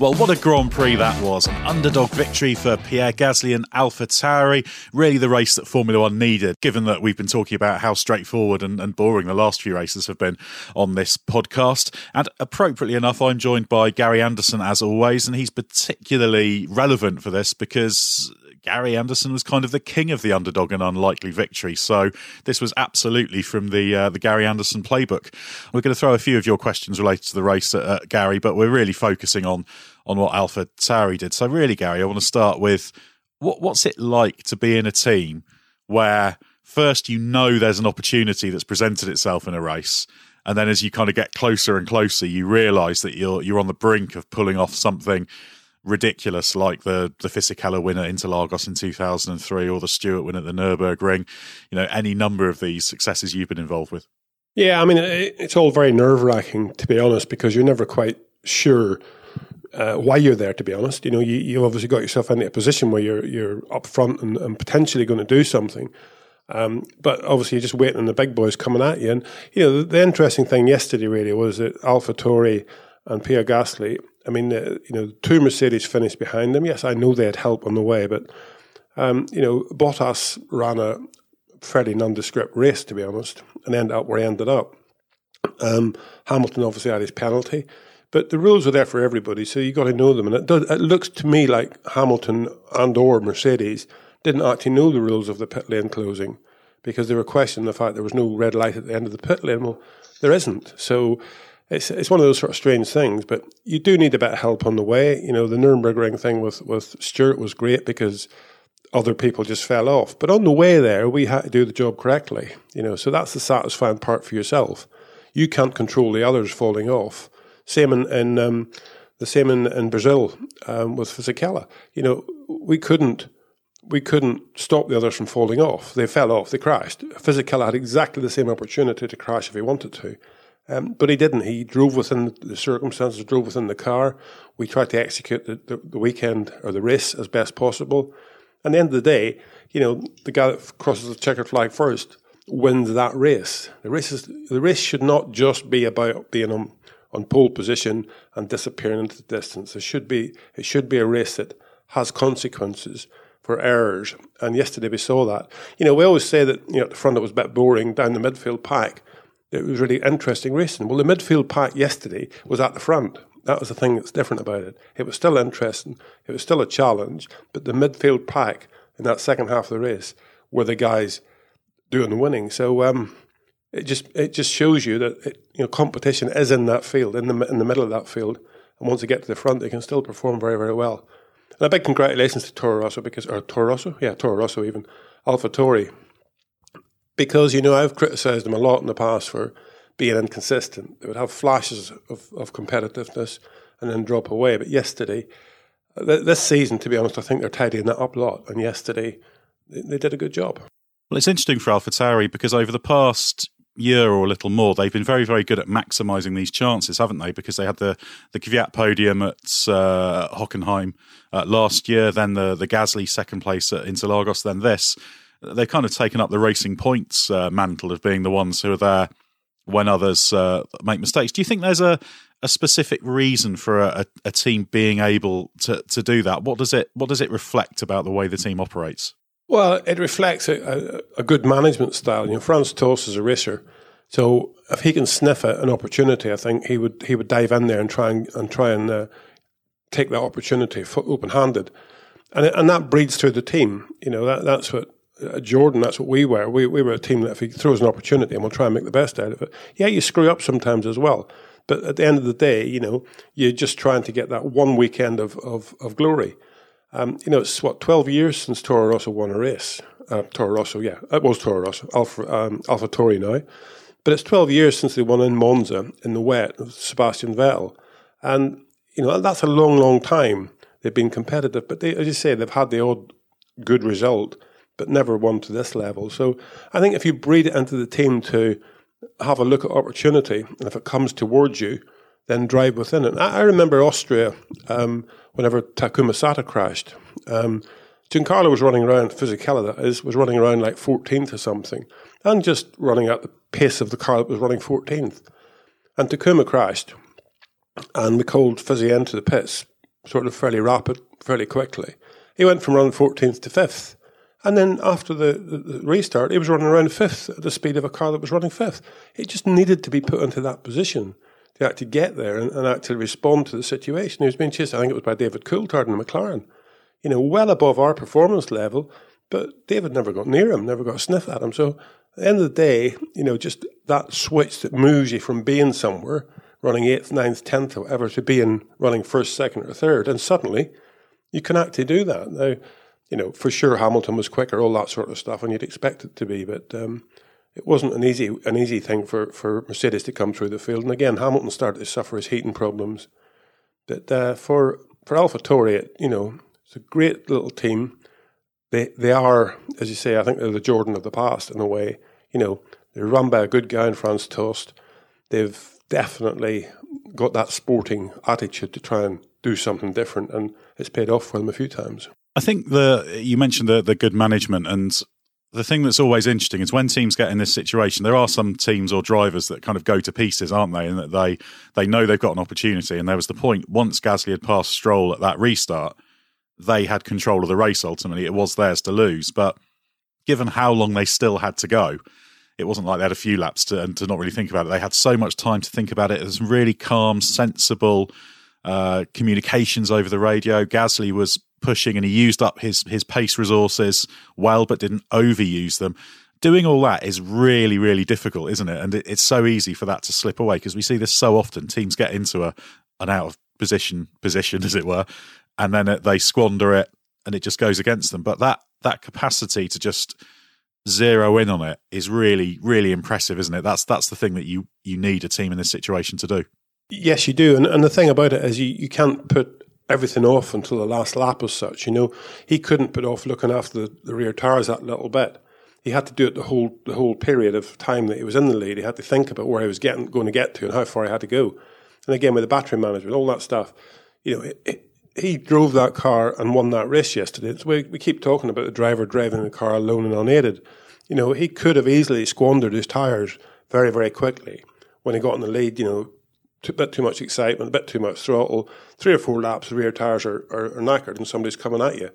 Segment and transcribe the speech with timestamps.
[0.00, 1.46] Well, what a Grand Prix that was.
[1.46, 4.66] An underdog victory for Pierre Gasly and Alpha Tauri.
[4.94, 8.62] Really the race that Formula One needed, given that we've been talking about how straightforward
[8.62, 10.38] and, and, boring the last few races have been
[10.74, 11.94] on this podcast.
[12.14, 17.30] And appropriately enough, I'm joined by Gary Anderson as always, and he's particularly relevant for
[17.30, 21.74] this because Gary Anderson was kind of the king of the underdog and unlikely victory.
[21.74, 22.10] So
[22.44, 25.32] this was absolutely from the uh, the Gary Anderson playbook.
[25.72, 28.08] We're going to throw a few of your questions related to the race at, at
[28.08, 29.64] Gary, but we're really focusing on
[30.06, 31.32] on what Alpha Tauri did.
[31.32, 32.92] So really, Gary, I want to start with
[33.38, 35.44] what what's it like to be in a team
[35.86, 40.06] where first you know there's an opportunity that's presented itself in a race.
[40.46, 43.60] And then as you kind of get closer and closer, you realise that you're you're
[43.60, 45.26] on the brink of pulling off something
[45.84, 50.44] ridiculous like the the Fisichella win at Interlagos in 2003 or the Stewart win at
[50.44, 51.26] the Nürburgring.
[51.70, 54.06] You know, any number of these successes you've been involved with.
[54.54, 58.18] Yeah, I mean, it's all very nerve wracking to be honest, because you're never quite
[58.44, 59.00] sure
[59.72, 60.52] uh, why you're there.
[60.52, 63.24] To be honest, you know, you you obviously got yourself into a position where you're
[63.24, 65.88] you're up front and, and potentially going to do something.
[66.48, 69.12] Um, but obviously, you're just waiting on the big boys coming at you.
[69.12, 72.66] And you know, the, the interesting thing yesterday really was that Alpha Tauri
[73.06, 76.66] and Pierre Gasly I mean, uh, you know, two Mercedes finished behind them.
[76.66, 78.30] Yes, I know they had help on the way, but
[78.96, 80.98] um, you know, Bottas ran a
[81.62, 84.74] fairly nondescript race, to be honest, and ended up where he ended up.
[85.60, 85.94] Um,
[86.26, 87.66] Hamilton obviously had his penalty,
[88.10, 90.26] but the rules are there for everybody, so you got to know them.
[90.26, 93.86] And it, does, it looks to me like Hamilton and or Mercedes
[94.22, 96.36] didn't actually know the rules of the pit lane closing
[96.82, 99.12] because they were questioning the fact there was no red light at the end of
[99.12, 99.62] the pit lane.
[99.62, 99.80] Well,
[100.20, 100.74] there isn't.
[100.76, 101.20] So
[101.70, 104.32] it's it's one of those sort of strange things, but you do need a bit
[104.32, 105.20] of help on the way.
[105.22, 108.28] You know, the Nurburgring thing with with Stewart was great because
[108.92, 111.72] other people just fell off, but on the way there, we had to do the
[111.72, 112.50] job correctly.
[112.74, 114.88] You know, so that's the satisfying part for yourself.
[115.32, 117.30] You can't control the others falling off.
[117.66, 118.70] Same in, in um,
[119.18, 121.68] the same in, in Brazil um, with Fisichella.
[121.94, 123.28] You know, we couldn't
[123.84, 125.94] we couldn't stop the others from falling off.
[125.94, 126.50] They fell off.
[126.50, 127.00] They crashed.
[127.10, 130.16] Fisichella had exactly the same opportunity to crash if he wanted to.
[130.70, 131.40] Um, but he didn't.
[131.40, 134.16] He drove within the circumstances, drove within the car.
[134.56, 138.14] We tried to execute the, the, the, weekend or the race as best possible.
[138.62, 139.40] And at the end of the day,
[139.72, 143.68] you know, the guy that crosses the checkered flag first wins that race.
[143.82, 146.70] The race is, the race should not just be about being on,
[147.12, 148.06] on pole position
[148.36, 149.74] and disappearing into the distance.
[149.74, 151.58] It should be it should be a race that
[151.88, 153.08] has consequences
[153.42, 154.14] for errors.
[154.40, 155.50] And yesterday we saw that.
[155.78, 157.54] You know, we always say that you know at the front it was a bit
[157.54, 159.02] boring, down the midfield pack
[159.50, 160.88] it was really interesting racing.
[160.88, 163.18] Well, the midfield pack yesterday was at the front.
[163.44, 164.78] That was the thing that's different about it.
[164.96, 165.98] It was still interesting.
[166.26, 168.68] It was still a challenge, but the midfield pack
[168.98, 170.14] in that second half of the race
[170.50, 171.20] were the guys
[171.90, 172.50] doing the winning.
[172.50, 173.14] So um,
[173.72, 177.16] it just it just shows you that it, you know competition is in that field,
[177.16, 178.38] in the in the middle of that field,
[178.78, 181.08] and once they get to the front, they can still perform very very well.
[181.58, 184.86] And a big congratulations to Toro Rosso because or Toro Rosso, yeah, Toro Rosso even
[185.26, 185.90] Alpha Tauri
[187.16, 189.52] because you know I've criticised them a lot in the past for
[189.96, 191.00] being inconsistent.
[191.00, 193.38] They would have flashes of, of competitiveness
[193.80, 194.56] and then drop away.
[194.56, 195.26] But yesterday,
[195.98, 198.48] th- this season, to be honest, I think they're tidying that up a lot.
[198.48, 199.18] And yesterday,
[199.68, 200.60] they, they did a good job.
[201.10, 204.92] Well, it's interesting for AlphaTauri because over the past year or a little more, they've
[204.92, 207.32] been very, very good at maximising these chances, haven't they?
[207.32, 207.96] Because they had the
[208.32, 209.34] the Kvyat podium at
[209.68, 210.94] uh, Hockenheim
[211.32, 214.96] uh, last year, then the the Gasly second place at Interlagos, then this
[215.42, 218.72] they've kind of taken up the racing points uh, mantle of being the ones who
[218.72, 219.08] are there
[219.64, 221.32] when others uh, make mistakes.
[221.32, 221.98] Do you think there's a,
[222.42, 226.42] a specific reason for a, a, team being able to, to do that?
[226.42, 229.14] What does it what does it reflect about the way the team operates?
[229.48, 232.26] Well, it reflects a, a good management style.
[232.26, 233.64] You know, Franz Tost is a racer,
[234.08, 237.66] so if he can sniff an opportunity, I think he would he would dive in
[237.66, 239.06] there and try and, and try and uh,
[239.90, 241.70] take that opportunity open handed,
[242.32, 243.88] and and that breeds through the team.
[244.00, 246.48] You know, that that's what uh, Jordan, that's what we were.
[246.48, 248.74] We, we were a team that if he throws an opportunity and we'll try and
[248.74, 249.52] make the best out of it.
[249.76, 251.28] Yeah, you screw up sometimes as well.
[251.66, 254.46] But at the end of the day, you know, you're just trying to get that
[254.46, 256.36] one weekend of, of, of glory.
[256.92, 259.80] Um, you know, it's what, 12 years since Toro Rosso won a race.
[260.08, 263.46] Uh, Toro Rosso, yeah, it was Toro Rosso, Alpha, um, Tauri now.
[264.02, 267.76] But it's 12 years since they won in Monza in the wet with Sebastian Vettel.
[268.22, 268.62] And,
[268.96, 270.50] you know, that's a long, long time.
[270.82, 273.12] They've been competitive, but they, as you say, they've had the odd
[273.64, 274.36] good result
[274.80, 276.08] but never won to this level.
[276.08, 276.38] So
[276.72, 278.58] I think if you breed it into the team to
[279.20, 281.82] have a look at opportunity, and if it comes towards you,
[282.28, 283.18] then drive within it.
[283.18, 284.34] I, remember Austria
[284.68, 285.04] um,
[285.34, 286.94] whenever Takuma Sato crashed.
[287.26, 287.62] Um,
[288.10, 291.84] Giancarlo was running around, Fisichella that is, was running around like 14th or something,
[292.24, 295.20] and just running at the pace of the car that was running 14th.
[295.98, 296.94] And Takuma crashed,
[297.94, 299.66] and we called Fizzy into the pits
[300.06, 301.96] sort of fairly rapid, fairly quickly.
[302.34, 303.96] He went from running 14th to 5th.
[304.42, 307.84] And then after the, the, restart, it was running around 5th at the speed of
[307.84, 308.80] a car that was running 5th.
[309.14, 311.14] It just needed to be put into that position
[311.58, 314.22] to actually get there and, and actually respond to the situation.
[314.22, 316.46] He was being chased, I think it was by David Coulthard in McLaren,
[317.02, 318.90] you know, well above our performance level,
[319.28, 321.52] but David never got near him, never got a sniff at him.
[321.52, 321.78] So
[322.16, 325.42] at the end of the day, you know, just that switch that moves you from
[325.42, 326.26] being somewhere,
[326.62, 330.70] running eighth, ninth, tenth, or whatever, to being running first, second, or third, and suddenly
[331.30, 332.32] you can actually do that.
[332.32, 332.56] Now,
[333.10, 336.04] you know, for sure Hamilton was quicker, all that sort of stuff, and you'd expect
[336.04, 337.04] it to be, but um,
[337.54, 340.84] it wasn't an easy an easy thing for, for Mercedes to come through the field.
[340.84, 343.08] And again, Hamilton started to suffer his heating problems.
[343.86, 347.98] But uh, for for AlphaTauri, you know, it's a great little team
[348.70, 351.60] they they are, as you say, I think they're the Jordan of the past in
[351.60, 351.98] a way.
[352.32, 352.62] You know,
[352.94, 354.72] they're run by a good guy in Franz Tost.
[355.30, 356.68] They've definitely
[357.14, 361.38] got that sporting attitude to try and do something different, and it's paid off for
[361.38, 362.08] them a few times.
[362.36, 365.00] I think the you mentioned the the good management, and
[365.52, 368.04] the thing that's always interesting is when teams get in this situation.
[368.04, 370.86] There are some teams or drivers that kind of go to pieces, aren't they?
[370.86, 371.38] And that they
[371.74, 372.98] they know they've got an opportunity.
[372.98, 375.96] And there was the point once Gasly had passed Stroll at that restart
[376.66, 378.24] they had control of the race ultimately.
[378.24, 379.30] It was theirs to lose.
[379.30, 379.56] But
[380.26, 381.98] given how long they still had to go,
[382.58, 384.66] it wasn't like they had a few laps to, and to not really think about
[384.66, 384.68] it.
[384.68, 386.20] They had so much time to think about it.
[386.20, 388.10] It was really calm, sensible
[388.64, 390.64] uh, communications over the radio.
[390.64, 395.78] Gasly was pushing and he used up his, his pace resources well, but didn't overuse
[395.78, 395.94] them.
[396.40, 398.80] Doing all that is really, really difficult, isn't it?
[398.80, 401.36] And it, it's so easy for that to slip away because we see this so
[401.36, 401.66] often.
[401.66, 402.54] Teams get into a
[402.98, 405.04] an out of position position, as it were,
[405.58, 406.88] and then it, they squander it
[407.26, 408.22] and it just goes against them.
[408.22, 410.22] But that that capacity to just
[410.88, 413.62] zero in on it is really really impressive, isn't it?
[413.62, 416.44] That's that's the thing that you you need a team in this situation to do.
[416.90, 420.24] Yes, you do, and and the thing about it is you you can't put everything
[420.24, 421.86] off until the last lap as such.
[421.86, 422.14] You know,
[422.46, 425.42] he couldn't put off looking after the, the rear tires that little bit.
[425.82, 428.36] He had to do it the whole the whole period of time that he was
[428.36, 428.78] in the lead.
[428.78, 430.84] He had to think about where he was getting going to get to and how
[430.84, 431.56] far he had to go.
[432.06, 433.72] And again, with the battery management, all that stuff,
[434.22, 437.56] you know, it, it, he drove that car and won that race yesterday.
[437.56, 440.62] So we, we keep talking about the driver driving the car alone and unaided.
[441.08, 443.38] You know, he could have easily squandered his tyres
[443.70, 444.64] very, very quickly
[445.02, 445.78] when he got in the lead.
[445.78, 446.10] You know,
[446.68, 448.68] a bit too much excitement, a bit too much throttle.
[448.98, 451.98] Three or four laps, the rear tyres are, are, are knackered and somebody's coming at
[451.98, 452.10] you.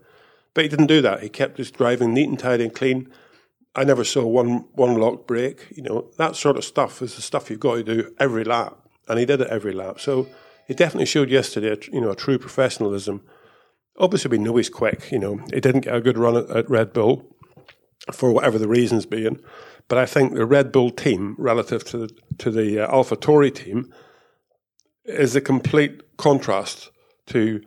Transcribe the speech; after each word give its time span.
But 0.53 0.63
he 0.63 0.69
didn't 0.69 0.87
do 0.87 1.01
that. 1.01 1.23
He 1.23 1.29
kept 1.29 1.57
his 1.57 1.71
driving 1.71 2.13
neat 2.13 2.29
and 2.29 2.39
tidy 2.39 2.65
and 2.65 2.73
clean. 2.73 3.09
I 3.75 3.83
never 3.83 4.03
saw 4.03 4.25
one 4.25 4.65
one 4.73 4.95
lock 4.95 5.27
break. 5.27 5.67
You 5.75 5.83
know, 5.83 6.11
that 6.17 6.35
sort 6.35 6.57
of 6.57 6.63
stuff 6.63 7.01
is 7.01 7.15
the 7.15 7.21
stuff 7.21 7.49
you've 7.49 7.59
got 7.59 7.75
to 7.75 7.83
do 7.83 8.15
every 8.19 8.43
lap. 8.43 8.77
And 9.07 9.19
he 9.19 9.25
did 9.25 9.41
it 9.41 9.49
every 9.49 9.73
lap. 9.73 9.99
So 9.99 10.27
it 10.67 10.77
definitely 10.77 11.05
showed 11.07 11.29
yesterday, 11.29 11.77
you 11.91 12.01
know, 12.01 12.11
a 12.11 12.15
true 12.15 12.39
professionalism. 12.39 13.21
Obviously, 13.97 14.29
we 14.31 14.37
know 14.37 14.55
he's 14.55 14.69
quick. 14.69 15.11
You 15.11 15.19
know, 15.19 15.37
he 15.53 15.59
didn't 15.59 15.81
get 15.81 15.95
a 15.95 16.01
good 16.01 16.17
run 16.17 16.37
at, 16.37 16.49
at 16.49 16.69
Red 16.69 16.93
Bull 16.93 17.35
for 18.13 18.31
whatever 18.31 18.57
the 18.57 18.67
reasons 18.67 19.05
being. 19.05 19.39
But 19.87 19.97
I 19.97 20.05
think 20.05 20.33
the 20.33 20.45
Red 20.45 20.71
Bull 20.71 20.89
team, 20.89 21.35
relative 21.37 21.83
to 21.85 21.97
the, 21.97 22.09
to 22.39 22.49
the 22.49 22.79
uh, 22.79 22.91
AlphaTauri 22.91 23.53
team, 23.53 23.93
is 25.05 25.35
a 25.35 25.41
complete 25.41 26.17
contrast 26.17 26.91
to 27.27 27.61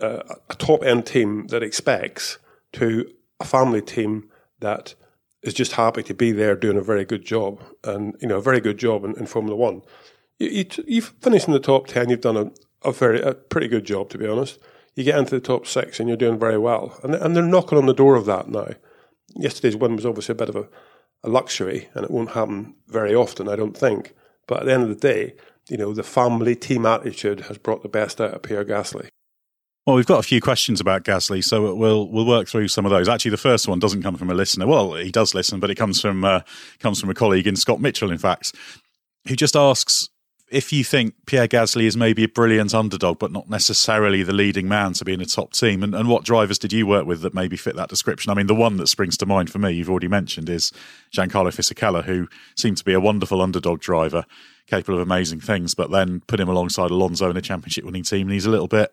uh, 0.00 0.22
a 0.48 0.54
top 0.54 0.82
end 0.82 1.06
team 1.06 1.46
that 1.48 1.62
expects 1.62 2.38
to 2.72 3.10
a 3.38 3.44
family 3.44 3.82
team 3.82 4.28
that 4.60 4.94
is 5.42 5.54
just 5.54 5.72
happy 5.72 6.02
to 6.02 6.14
be 6.14 6.32
there 6.32 6.54
doing 6.54 6.76
a 6.76 6.82
very 6.82 7.04
good 7.04 7.24
job 7.24 7.62
and 7.84 8.14
you 8.20 8.28
know 8.28 8.36
a 8.36 8.42
very 8.42 8.60
good 8.60 8.78
job 8.78 9.04
in, 9.04 9.16
in 9.18 9.26
Formula 9.26 9.56
One 9.56 9.82
you, 10.40 10.66
you, 10.86 11.02
have 11.02 11.14
finished 11.20 11.46
in 11.46 11.52
the 11.52 11.60
top 11.60 11.86
10, 11.86 12.08
you've 12.08 12.22
done 12.22 12.36
a, 12.36 12.50
a, 12.82 12.92
very, 12.92 13.20
a 13.20 13.34
pretty 13.34 13.68
good 13.68 13.84
job, 13.84 14.08
to 14.10 14.18
be 14.18 14.26
honest. 14.26 14.58
You 14.96 15.04
get 15.04 15.18
into 15.18 15.32
the 15.32 15.40
top 15.40 15.66
six 15.66 16.00
and 16.00 16.08
you're 16.08 16.16
doing 16.16 16.38
very 16.38 16.58
well. 16.58 16.98
And, 17.04 17.14
and 17.14 17.36
they're 17.36 17.42
knocking 17.44 17.78
on 17.78 17.86
the 17.86 17.94
door 17.94 18.16
of 18.16 18.26
that 18.26 18.48
now. 18.48 18.68
Yesterday's 19.36 19.76
win 19.76 19.94
was 19.94 20.06
obviously 20.06 20.32
a 20.32 20.36
bit 20.36 20.48
of 20.48 20.56
a, 20.56 20.68
a 21.22 21.28
luxury, 21.28 21.88
and 21.94 22.04
it 22.04 22.10
won't 22.10 22.30
happen 22.30 22.74
very 22.88 23.14
often, 23.14 23.48
I 23.48 23.54
don't 23.54 23.76
think. 23.76 24.14
But 24.48 24.60
at 24.60 24.66
the 24.66 24.72
end 24.72 24.82
of 24.82 24.88
the 24.88 24.94
day, 24.94 25.34
you 25.70 25.76
know, 25.76 25.94
the 25.94 26.02
family 26.02 26.56
team 26.56 26.84
attitude 26.84 27.42
has 27.42 27.56
brought 27.56 27.82
the 27.82 27.88
best 27.88 28.20
out 28.20 28.34
of 28.34 28.42
Pierre 28.42 28.64
Gasly. 28.64 29.08
Well, 29.86 29.96
we've 29.96 30.06
got 30.06 30.18
a 30.18 30.24
few 30.24 30.40
questions 30.40 30.80
about 30.80 31.04
Gasly, 31.04 31.42
so 31.42 31.74
we'll 31.74 32.08
we'll 32.08 32.26
work 32.26 32.48
through 32.48 32.68
some 32.68 32.84
of 32.84 32.90
those. 32.90 33.08
Actually, 33.08 33.30
the 33.30 33.38
first 33.38 33.66
one 33.66 33.78
doesn't 33.78 34.02
come 34.02 34.16
from 34.16 34.30
a 34.30 34.34
listener. 34.34 34.66
Well, 34.66 34.94
he 34.94 35.10
does 35.10 35.34
listen, 35.34 35.58
but 35.58 35.70
it 35.70 35.76
comes 35.76 36.00
from 36.00 36.24
uh, 36.24 36.40
comes 36.80 37.00
from 37.00 37.08
a 37.08 37.14
colleague 37.14 37.46
in 37.46 37.56
Scott 37.56 37.80
Mitchell, 37.80 38.10
in 38.10 38.18
fact, 38.18 38.54
who 39.26 39.36
just 39.36 39.56
asks 39.56 40.08
if 40.50 40.72
you 40.72 40.82
think 40.82 41.14
Pierre 41.26 41.46
Gasly 41.46 41.84
is 41.84 41.96
maybe 41.96 42.24
a 42.24 42.28
brilliant 42.28 42.74
underdog, 42.74 43.18
but 43.20 43.30
not 43.30 43.48
necessarily 43.48 44.22
the 44.22 44.32
leading 44.32 44.68
man 44.68 44.92
to 44.94 45.04
be 45.04 45.12
in 45.12 45.20
a 45.20 45.26
top 45.26 45.52
team, 45.52 45.82
and, 45.82 45.94
and, 45.94 46.08
what 46.08 46.24
drivers 46.24 46.58
did 46.58 46.72
you 46.72 46.86
work 46.86 47.06
with 47.06 47.22
that 47.22 47.34
maybe 47.34 47.56
fit 47.56 47.76
that 47.76 47.88
description? 47.88 48.30
I 48.30 48.34
mean, 48.34 48.48
the 48.48 48.54
one 48.54 48.76
that 48.78 48.88
springs 48.88 49.16
to 49.18 49.26
mind 49.26 49.50
for 49.50 49.60
me, 49.60 49.72
you've 49.72 49.88
already 49.88 50.08
mentioned, 50.08 50.48
is 50.48 50.72
Giancarlo 51.14 51.54
Fisichella, 51.54 52.04
who 52.04 52.28
seemed 52.56 52.78
to 52.78 52.84
be 52.84 52.92
a 52.92 53.00
wonderful 53.00 53.40
underdog 53.40 53.80
driver, 53.80 54.24
capable 54.66 54.98
of 54.98 55.02
amazing 55.02 55.40
things, 55.40 55.74
but 55.74 55.90
then 55.90 56.20
put 56.26 56.40
him 56.40 56.48
alongside 56.48 56.90
Alonso 56.90 57.30
in 57.30 57.36
a 57.36 57.42
championship 57.42 57.84
winning 57.84 58.02
team, 58.02 58.26
and 58.26 58.32
he's 58.32 58.46
a 58.46 58.50
little 58.50 58.68
bit, 58.68 58.92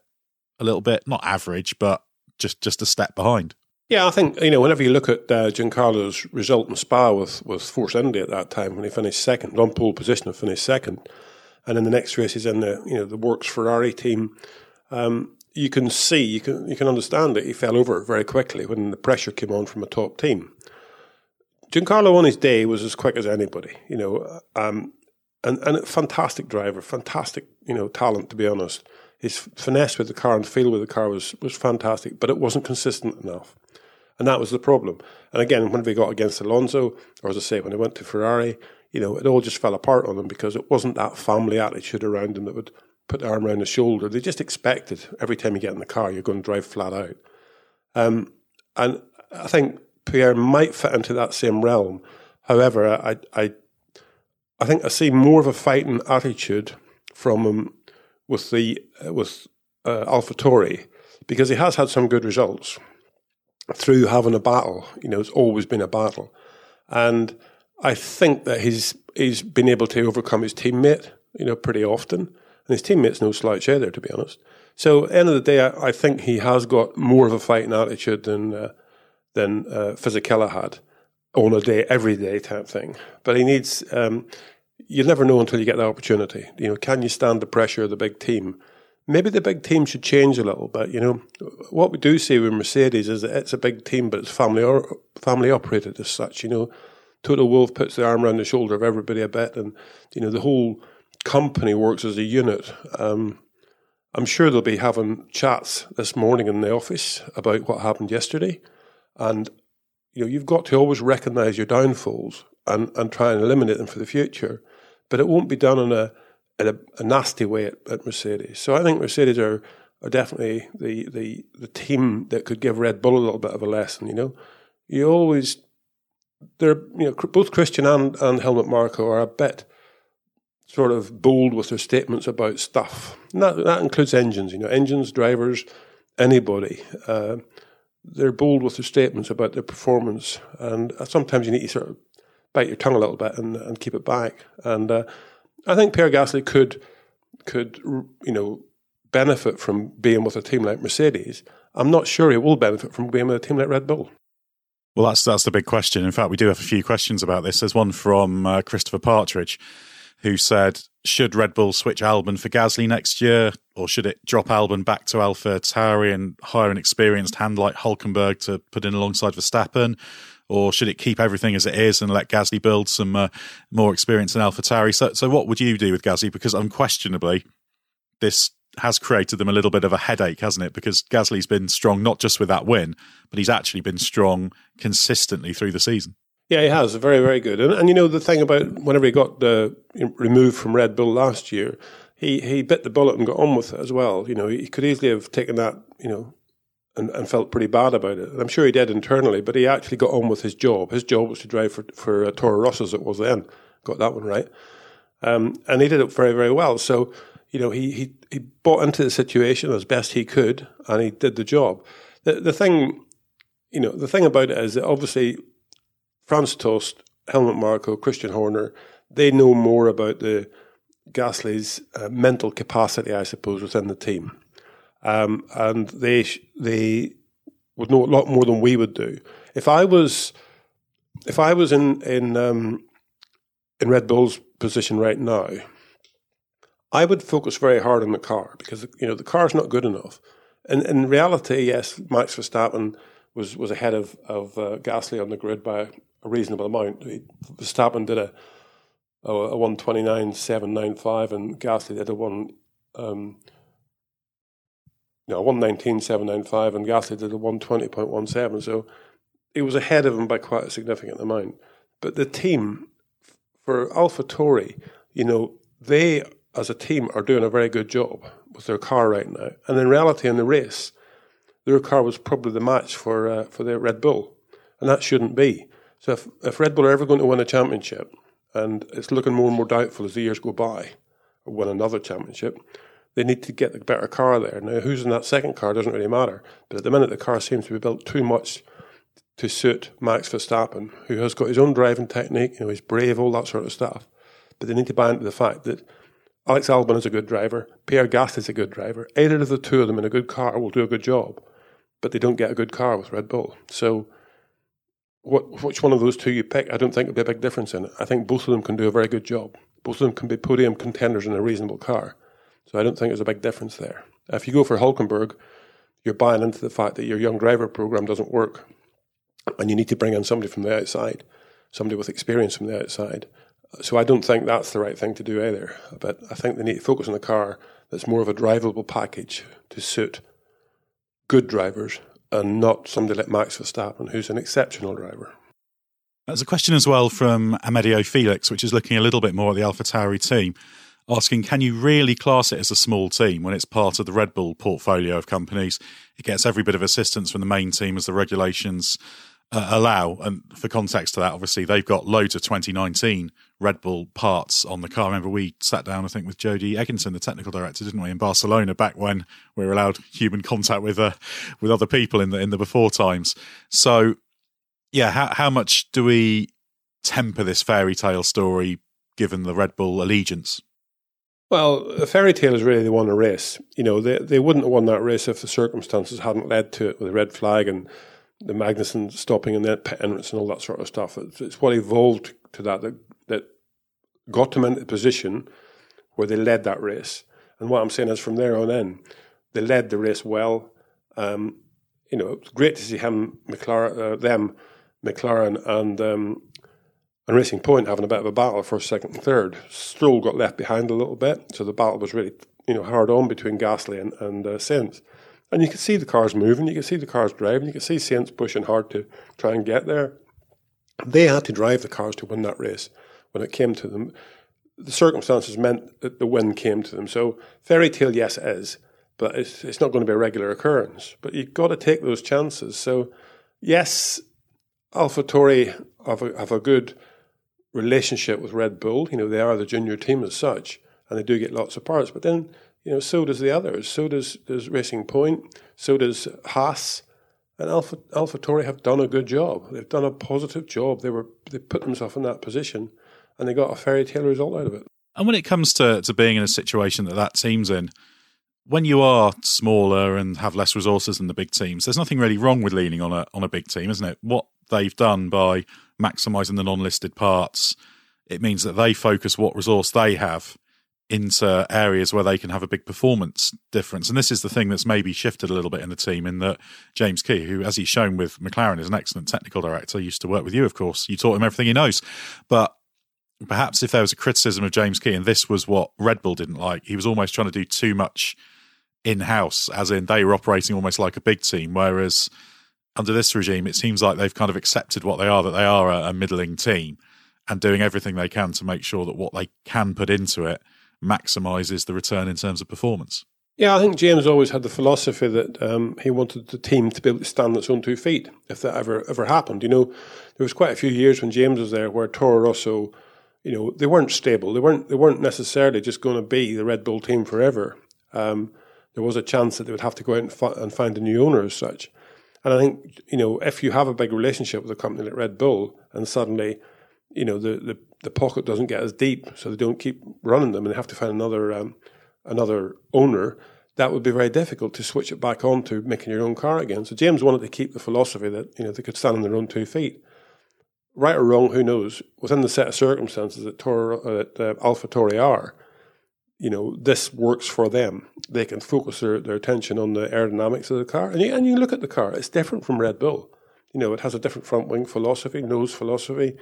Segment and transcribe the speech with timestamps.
[0.60, 2.04] a little bit not average, but
[2.38, 3.56] just just a step behind.
[3.90, 7.44] Yeah, I think you know whenever you look at uh, Giancarlo's result in Spa with
[7.46, 10.64] with Force India at that time when he finished second on pole position and finished
[10.64, 11.08] second
[11.68, 14.36] and in the next race he's in the you know the Works Ferrari team.
[14.90, 18.66] Um, you can see, you can you can understand that he fell over very quickly
[18.66, 20.54] when the pressure came on from a top team.
[21.72, 24.94] Giancarlo on his day was as quick as anybody, you know, um,
[25.44, 28.88] and and a fantastic driver, fantastic you know talent to be honest.
[29.20, 32.38] His finesse with the car and feel with the car was was fantastic, but it
[32.38, 33.56] wasn't consistent enough.
[34.20, 35.00] And that was the problem.
[35.32, 38.04] And again, when we got against Alonso, or as I say, when he went to
[38.04, 38.58] Ferrari,
[38.92, 42.04] you know, it all just fell apart on them because it wasn't that family attitude
[42.04, 42.72] around them that would
[43.08, 44.10] put the arm around the shoulder.
[44.10, 46.94] They just expected every time you get in the car, you're going to drive flat
[46.94, 47.16] out.
[47.96, 48.34] Um,
[48.76, 49.02] and
[49.32, 52.02] I think Pierre might fit into that same realm.
[52.44, 53.54] However, I, I,
[54.60, 56.74] I think I see more of a fighting attitude
[57.14, 57.74] from him
[58.28, 59.48] with the with
[59.86, 60.88] uh, AlphaTauri
[61.28, 62.78] because he has had some good results
[63.74, 64.86] through having a battle.
[65.02, 66.34] You know, it's always been a battle,
[66.88, 67.38] and
[67.84, 71.12] I think that he's he's been able to overcome his teammate.
[71.38, 72.30] You know, pretty often, and
[72.68, 74.40] his teammate's no slouch either, to be honest.
[74.76, 77.74] So, end of the day, I, I think he has got more of a fighting
[77.74, 78.74] attitude than uh,
[79.34, 80.80] than uh, Fisichella had
[81.36, 82.96] on a day, every day type thing.
[83.24, 83.84] But he needs.
[83.92, 84.28] Um,
[84.88, 86.46] you'll never know until you get the opportunity.
[86.58, 88.60] You know, can you stand the pressure of the big team?
[89.08, 90.90] Maybe the big team should change a little bit.
[90.90, 91.22] You know,
[91.70, 94.64] what we do see with Mercedes is that it's a big team, but it's family
[94.64, 96.44] or family operated as such.
[96.44, 96.70] You know,
[97.28, 99.76] Toto Wolff puts the arm around the shoulder of everybody a bit, and
[100.16, 100.82] you know the whole
[101.26, 102.74] company works as a unit.
[102.98, 103.40] Um,
[104.16, 108.62] I'm sure they'll be having chats this morning in the office about what happened yesterday,
[109.18, 109.50] and
[110.14, 113.88] you know you've got to always recognise your downfalls and and try and eliminate them
[113.88, 114.64] for the future,
[115.10, 116.14] but it won't be done in a
[116.60, 118.58] in a, a nasty way at, at, Mercedes.
[118.58, 119.62] So I think Mercedes are
[120.02, 123.62] are definitely the the the team that could give Red Bull a little bit of
[123.62, 124.08] a lesson.
[124.08, 124.36] You know,
[124.88, 125.58] you always
[126.60, 129.66] they're you know both Christian and and Helmut Marko are a bit
[130.66, 133.18] sort of bold with their statements about stuff.
[133.34, 134.52] And that that includes engines.
[134.52, 135.66] You know, engines, drivers,
[136.18, 136.84] anybody.
[137.08, 137.38] Uh,
[138.04, 141.98] they're bold with their statements about their performance, and sometimes you need to sort of
[142.54, 144.46] bite your tongue a little bit and, and keep it back.
[144.64, 145.04] And uh,
[145.66, 146.82] I think Pierre Gasly could
[147.46, 148.62] could you know
[149.12, 151.44] benefit from being with a team like Mercedes.
[151.74, 154.10] I'm not sure he will benefit from being with a team like Red Bull.
[154.98, 156.04] Well, that's that's the big question.
[156.04, 157.60] In fact, we do have a few questions about this.
[157.60, 159.60] There's one from uh, Christopher Partridge,
[160.24, 164.48] who said, "Should Red Bull switch Albon for Gasly next year, or should it drop
[164.48, 168.96] Albon back to Alpha Tauri and hire an experienced hand like Hulkenberg to put in
[168.96, 170.00] alongside Verstappen?"
[170.50, 173.28] Or should it keep everything as it is and let Gasly build some uh,
[173.70, 174.96] more experience in AlphaTauri?
[174.96, 176.32] So, so what would you do with Gasly?
[176.32, 177.46] Because unquestionably,
[178.20, 180.74] this has created them a little bit of a headache, hasn't it?
[180.74, 182.96] Because Gasly's been strong not just with that win,
[183.30, 186.16] but he's actually been strong consistently through the season.
[186.50, 186.96] Yeah, he has.
[186.96, 187.60] Very, very good.
[187.60, 189.42] And, and you know, the thing about whenever he got
[189.94, 191.78] removed from Red Bull last year,
[192.16, 194.26] he, he bit the bullet and got on with it as well.
[194.28, 196.34] You know, he could easily have taken that, you know,
[196.96, 198.30] and, and felt pretty bad about it.
[198.30, 200.92] And I'm sure he did internally, but he actually got on with his job.
[200.92, 203.46] His job was to drive for, for uh, Toro Rosso as it was then.
[203.84, 204.48] Got that one right.
[205.22, 206.78] Um, and he did it very, very well.
[206.78, 207.14] So,
[207.50, 211.12] you know, he, he, he bought into the situation as best he could and he
[211.12, 211.84] did the job.
[212.24, 213.06] The, the thing,
[213.72, 215.38] you know, the thing about it is that obviously
[216.26, 218.74] Franz Tost, Helmut Marko, Christian Horner,
[219.10, 220.50] they know more about the
[221.12, 224.38] Gasly's uh, mental capacity, I suppose, within the team
[225.04, 226.26] um, and they
[226.60, 227.14] they
[227.76, 229.20] would know a lot more than we would do.
[229.56, 230.34] If I was
[231.26, 232.84] if I was in in um,
[233.80, 235.48] in Red Bull's position right now,
[236.92, 239.86] I would focus very hard on the car because you know the car's not good
[239.86, 240.20] enough.
[240.70, 242.96] And in reality, yes, Max Verstappen
[243.36, 245.90] was was ahead of of uh, Gasly on the grid by a
[246.30, 247.02] reasonable amount.
[247.56, 248.34] Verstappen did a
[249.24, 252.52] a, one twenty nine seven nine five, and Gasly did a one.
[252.96, 253.38] Um,
[255.28, 258.64] you know, 119.795 and Gasly did a 120.17.
[258.64, 258.86] So
[259.54, 261.56] it was ahead of him by quite a significant amount.
[262.02, 262.88] But the team,
[263.66, 264.80] for AlphaTauri,
[265.14, 266.24] you know, they
[266.58, 269.52] as a team are doing a very good job with their car right now.
[269.68, 270.92] And in reality, in the race,
[271.66, 274.34] their car was probably the match for uh, for their Red Bull,
[274.80, 275.68] and that shouldn't be.
[276.00, 278.14] So if, if Red Bull are ever going to win a championship,
[278.54, 280.92] and it's looking more and more doubtful as the years go by,
[281.46, 282.58] or win another championship,
[283.16, 284.62] they need to get the better car there.
[284.62, 286.44] Now, who's in that second car doesn't really matter.
[286.70, 288.64] But at the minute, the car seems to be built too much
[289.38, 293.20] to suit Max Verstappen, who has got his own driving technique, you know, he's brave,
[293.20, 294.08] all that sort of stuff.
[294.60, 295.88] But they need to buy into the fact that
[296.48, 299.08] Alex Albon is a good driver, Pierre Gasly is a good driver.
[299.18, 301.44] Either of the two of them in a good car will do a good job,
[302.00, 303.58] but they don't get a good car with Red Bull.
[303.70, 304.08] So,
[305.24, 307.42] what, which one of those two you pick, I don't think there'll be a big
[307.42, 307.92] difference in it.
[308.00, 309.58] I think both of them can do a very good job.
[309.84, 312.16] Both of them can be podium contenders in a reasonable car.
[312.66, 314.06] So I don't think there's a big difference there.
[314.30, 315.36] If you go for Hulkenberg,
[316.06, 318.70] you're buying into the fact that your young driver program doesn't work,
[319.60, 321.26] and you need to bring in somebody from the outside,
[321.72, 323.26] somebody with experience from the outside.
[323.82, 325.76] So I don't think that's the right thing to do either.
[326.00, 327.60] But I think they need to focus on a car
[327.90, 330.22] that's more of a drivable package to suit
[331.28, 332.00] good drivers
[332.32, 335.34] and not somebody like Max Verstappen, who's an exceptional driver.
[336.26, 339.52] There's a question as well from Amedio Felix, which is looking a little bit more
[339.52, 340.54] at the AlphaTauri team
[341.10, 344.12] asking, can you really class it as a small team when it's part of the
[344.12, 345.80] Red Bull portfolio of companies?
[346.18, 348.98] It gets every bit of assistance from the main team as the regulations
[349.52, 350.16] uh, allow.
[350.22, 354.82] And for context to that, obviously, they've got loads of 2019 Red Bull parts on
[354.82, 355.06] the car.
[355.06, 358.10] I remember we sat down, I think, with Jody Eggington, the technical director, didn't we,
[358.10, 359.26] in Barcelona back when
[359.56, 361.12] we were allowed human contact with uh,
[361.60, 363.36] with other people in the in the before times.
[363.70, 364.16] So,
[364.92, 366.50] yeah, how how much do we
[367.04, 368.80] temper this fairy tale story
[369.16, 370.62] given the Red Bull allegiance?
[371.50, 373.58] Well, a fairy tale is really they won a race.
[373.78, 376.90] You know, they they wouldn't have won that race if the circumstances hadn't led to
[376.90, 377.88] it with the red flag and
[378.40, 381.18] the Magnussen stopping and then pit and all that sort of stuff.
[381.18, 382.96] It's, it's what evolved to that, that
[383.28, 383.44] that
[384.32, 385.48] got them into the position
[386.14, 387.24] where they led that race.
[387.60, 389.00] And what I'm saying is, from there on in,
[389.54, 390.72] they led the race well.
[391.16, 391.58] Um,
[392.12, 394.56] you know, it's great to see him, McLaren, uh, them,
[395.06, 396.42] McLaren, and um,
[397.28, 399.58] and Racing Point having a bit of a battle for second and third.
[399.70, 402.34] Stroll got left behind a little bit, so the battle was really
[402.68, 405.02] you know hard on between Gasly and and uh, Sainz.
[405.52, 407.82] And you can see the cars moving, you can see the cars driving, you can
[407.82, 409.06] see Sainz pushing hard to
[409.38, 410.14] try and get there.
[411.06, 412.90] They had to drive the cars to win that race
[413.32, 414.12] when it came to them.
[414.78, 417.08] The circumstances meant that the win came to them.
[417.08, 418.78] So fairy tale, yes, it is,
[419.18, 421.16] but it's, it's not going to be a regular occurrence.
[421.22, 422.76] But you've got to take those chances.
[422.76, 423.12] So
[423.62, 424.20] yes,
[424.94, 426.98] AlphaTauri have a, have a good
[427.74, 429.08] relationship with Red Bull.
[429.12, 431.86] You know, they are the junior team as such, and they do get lots of
[431.86, 432.12] parts.
[432.12, 432.50] But then
[432.88, 433.90] you know, so does the others.
[433.90, 435.60] So does, does Racing Point.
[435.76, 437.04] So does Haas.
[437.60, 439.72] And Alpha AlphaTauri have done a good job.
[439.72, 441.02] They've done a positive job.
[441.02, 442.92] They were they put themselves in that position,
[443.38, 444.88] and they got a fairy tale result out of it.
[445.18, 447.90] And when it comes to to being in a situation that that team's in,
[448.66, 452.38] when you are smaller and have less resources than the big teams, there's nothing really
[452.38, 454.20] wrong with leaning on a on a big team, isn't it?
[454.22, 455.66] What they've done by
[456.02, 457.76] maximising the non-listed parts,
[458.28, 460.58] it means that they focus what resource they have
[461.10, 464.10] into areas where they can have a big performance difference.
[464.10, 466.40] And this is the thing that's maybe shifted a little bit in the team in
[466.40, 466.60] that
[466.96, 470.28] James Key, who, as he's shown with McLaren, is an excellent technical director, used to
[470.28, 471.08] work with you, of course.
[471.08, 472.02] You taught him everything he knows.
[472.50, 472.76] But
[473.48, 476.36] perhaps if there was a criticism of James Key, and this was what Red Bull
[476.36, 478.36] didn't like, he was almost trying to do too much
[479.06, 481.74] in house, as in they were operating almost like a big team.
[481.74, 482.30] Whereas
[482.98, 485.64] under this regime, it seems like they've kind of accepted what they are, that they
[485.64, 486.98] are a, a middling team
[487.48, 490.62] and doing everything they can to make sure that what they can put into it
[491.02, 493.26] maximises the return in terms of performance.
[493.58, 497.02] Yeah, I think James always had the philosophy that um, he wanted the team to
[497.02, 499.64] be able to stand on its own two feet if that ever ever happened.
[499.64, 502.92] You know, there was quite a few years when James was there where Toro Rosso,
[503.44, 504.54] you know, they weren't stable.
[504.54, 507.78] They weren't they weren't necessarily just going to be the Red Bull team forever.
[508.14, 508.52] Um,
[508.94, 510.96] there was a chance that they would have to go out and, fi- and find
[510.96, 511.92] a new owner as such.
[512.44, 515.18] And I think you know if you have a big relationship with a company like
[515.18, 516.60] Red Bull, and suddenly,
[517.18, 520.52] you know, the the the pocket doesn't get as deep, so they don't keep running
[520.52, 521.76] them, and they have to find another um,
[522.24, 523.38] another owner.
[523.76, 526.60] That would be very difficult to switch it back on to making your own car
[526.60, 526.86] again.
[526.86, 529.36] So James wanted to keep the philosophy that you know they could stand on their
[529.36, 530.04] own two feet.
[530.96, 532.02] Right or wrong, who knows?
[532.22, 535.54] Within the set of circumstances that, Tor, uh, that uh, AlphaTauri are,
[536.40, 538.08] you know, this works for them.
[538.28, 541.12] They can focus their, their attention on the aerodynamics of the car.
[541.12, 543.30] And you, and you look at the car, it's different from Red Bull.
[543.76, 546.36] You know, it has a different front wing philosophy, nose philosophy,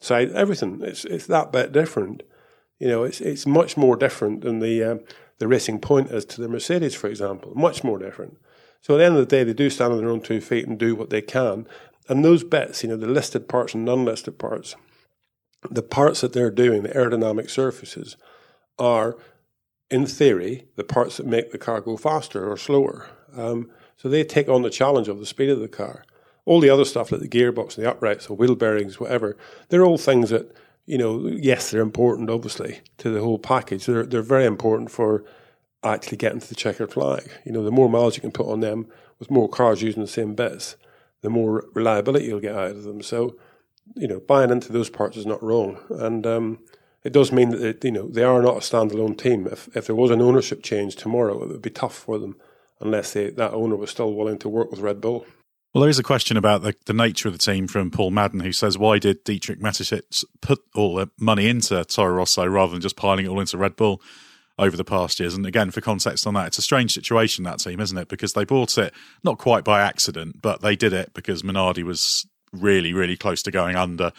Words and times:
side, 0.00 0.30
everything. 0.32 0.80
It's 0.82 1.04
it's 1.04 1.26
that 1.26 1.52
bit 1.52 1.72
different. 1.72 2.22
You 2.78 2.88
know, 2.88 3.04
it's 3.04 3.20
it's 3.20 3.46
much 3.46 3.76
more 3.76 3.96
different 3.96 4.42
than 4.42 4.60
the 4.60 4.82
um, 4.82 5.00
the 5.38 5.48
racing 5.48 5.80
point 5.80 6.10
is 6.10 6.24
to 6.26 6.40
the 6.40 6.48
Mercedes, 6.48 6.94
for 6.94 7.08
example. 7.08 7.52
Much 7.54 7.84
more 7.84 7.98
different. 7.98 8.38
So 8.80 8.94
at 8.94 8.98
the 8.98 9.04
end 9.04 9.16
of 9.16 9.20
the 9.20 9.36
day, 9.36 9.44
they 9.44 9.52
do 9.52 9.70
stand 9.70 9.92
on 9.92 9.98
their 9.98 10.10
own 10.10 10.20
two 10.20 10.40
feet 10.40 10.66
and 10.66 10.78
do 10.78 10.94
what 10.94 11.10
they 11.10 11.22
can. 11.22 11.66
And 12.08 12.24
those 12.24 12.44
bits, 12.44 12.82
you 12.82 12.88
know, 12.88 12.96
the 12.96 13.08
listed 13.08 13.48
parts 13.48 13.74
and 13.74 13.84
non-listed 13.84 14.38
parts, 14.38 14.76
the 15.68 15.82
parts 15.82 16.20
that 16.20 16.32
they're 16.32 16.52
doing, 16.52 16.84
the 16.84 16.90
aerodynamic 16.90 17.50
surfaces, 17.50 18.16
are 18.78 19.16
in 19.90 20.06
theory 20.06 20.66
the 20.76 20.84
parts 20.84 21.16
that 21.16 21.26
make 21.26 21.50
the 21.50 21.58
car 21.58 21.80
go 21.80 21.96
faster 21.96 22.50
or 22.50 22.56
slower. 22.56 23.08
Um, 23.36 23.70
so 23.96 24.08
they 24.08 24.24
take 24.24 24.48
on 24.48 24.62
the 24.62 24.70
challenge 24.70 25.08
of 25.08 25.18
the 25.18 25.26
speed 25.26 25.50
of 25.50 25.60
the 25.60 25.68
car. 25.68 26.04
All 26.46 26.60
the 26.60 26.70
other 26.70 26.86
stuff 26.86 27.12
like 27.12 27.20
the 27.20 27.28
gearbox 27.28 27.76
and 27.76 27.84
the 27.84 27.90
uprights 27.90 28.30
or 28.30 28.36
wheel 28.36 28.54
bearings, 28.54 28.98
whatever, 28.98 29.36
they're 29.68 29.84
all 29.84 29.98
things 29.98 30.30
that, 30.30 30.50
you 30.86 30.96
know, 30.96 31.26
yes, 31.26 31.70
they're 31.70 31.82
important 31.82 32.30
obviously 32.30 32.80
to 32.98 33.10
the 33.10 33.20
whole 33.20 33.38
package. 33.38 33.84
They're 33.84 34.06
they're 34.06 34.22
very 34.22 34.46
important 34.46 34.90
for 34.90 35.24
actually 35.82 36.16
getting 36.16 36.40
to 36.40 36.48
the 36.48 36.54
checkered 36.54 36.92
flag. 36.92 37.28
You 37.44 37.52
know, 37.52 37.62
the 37.62 37.70
more 37.70 37.88
miles 37.88 38.16
you 38.16 38.22
can 38.22 38.32
put 38.32 38.50
on 38.50 38.60
them 38.60 38.86
with 39.18 39.30
more 39.30 39.48
cars 39.48 39.82
using 39.82 40.02
the 40.02 40.08
same 40.08 40.34
bits, 40.34 40.76
the 41.22 41.30
more 41.30 41.64
reliability 41.74 42.26
you'll 42.26 42.40
get 42.40 42.56
out 42.56 42.70
of 42.70 42.84
them. 42.84 43.02
So, 43.02 43.36
you 43.94 44.08
know, 44.08 44.20
buying 44.20 44.50
into 44.50 44.72
those 44.72 44.90
parts 44.90 45.16
is 45.16 45.26
not 45.26 45.42
wrong. 45.42 45.78
And 45.90 46.26
um, 46.26 46.58
it 47.02 47.12
does 47.12 47.32
mean 47.32 47.50
that, 47.50 47.62
it, 47.62 47.84
you 47.84 47.92
know, 47.92 48.08
they 48.08 48.24
are 48.24 48.42
not 48.42 48.56
a 48.56 48.60
standalone 48.60 49.16
team. 49.16 49.46
If, 49.46 49.68
if 49.76 49.86
there 49.86 49.96
was 49.96 50.10
an 50.10 50.22
ownership 50.22 50.62
change 50.62 50.96
tomorrow, 50.96 51.42
it 51.42 51.48
would 51.48 51.62
be 51.62 51.70
tough 51.70 51.94
for 51.94 52.18
them 52.18 52.36
unless 52.80 53.12
they, 53.12 53.30
that 53.30 53.52
owner 53.52 53.76
was 53.76 53.90
still 53.90 54.12
willing 54.12 54.38
to 54.38 54.48
work 54.48 54.70
with 54.70 54.80
Red 54.80 55.00
Bull. 55.00 55.26
Well, 55.76 55.82
there 55.82 55.90
is 55.90 55.98
a 55.98 56.02
question 56.02 56.38
about 56.38 56.62
the, 56.62 56.74
the 56.86 56.94
nature 56.94 57.28
of 57.28 57.34
the 57.34 57.38
team 57.38 57.66
from 57.68 57.90
Paul 57.90 58.10
Madden, 58.10 58.40
who 58.40 58.50
says, 58.50 58.78
why 58.78 58.98
did 58.98 59.22
Dietrich 59.24 59.60
Mateschitz 59.60 60.24
put 60.40 60.60
all 60.74 60.94
the 60.94 61.10
money 61.20 61.50
into 61.50 61.84
Toro 61.84 62.14
Rosso 62.14 62.46
rather 62.46 62.72
than 62.72 62.80
just 62.80 62.96
piling 62.96 63.26
it 63.26 63.28
all 63.28 63.40
into 63.40 63.58
Red 63.58 63.76
Bull 63.76 64.00
over 64.58 64.74
the 64.74 64.86
past 64.86 65.20
years? 65.20 65.34
And 65.34 65.44
again, 65.44 65.70
for 65.70 65.82
context 65.82 66.26
on 66.26 66.32
that, 66.32 66.46
it's 66.46 66.56
a 66.56 66.62
strange 66.62 66.94
situation, 66.94 67.44
that 67.44 67.58
team, 67.58 67.78
isn't 67.78 67.98
it? 67.98 68.08
Because 68.08 68.32
they 68.32 68.46
bought 68.46 68.78
it 68.78 68.94
not 69.22 69.36
quite 69.36 69.64
by 69.64 69.82
accident, 69.82 70.40
but 70.40 70.62
they 70.62 70.76
did 70.76 70.94
it 70.94 71.12
because 71.12 71.42
Minardi 71.42 71.82
was 71.82 72.26
really, 72.54 72.94
really 72.94 73.18
close 73.18 73.42
to 73.42 73.50
going 73.50 73.76
under 73.76 74.12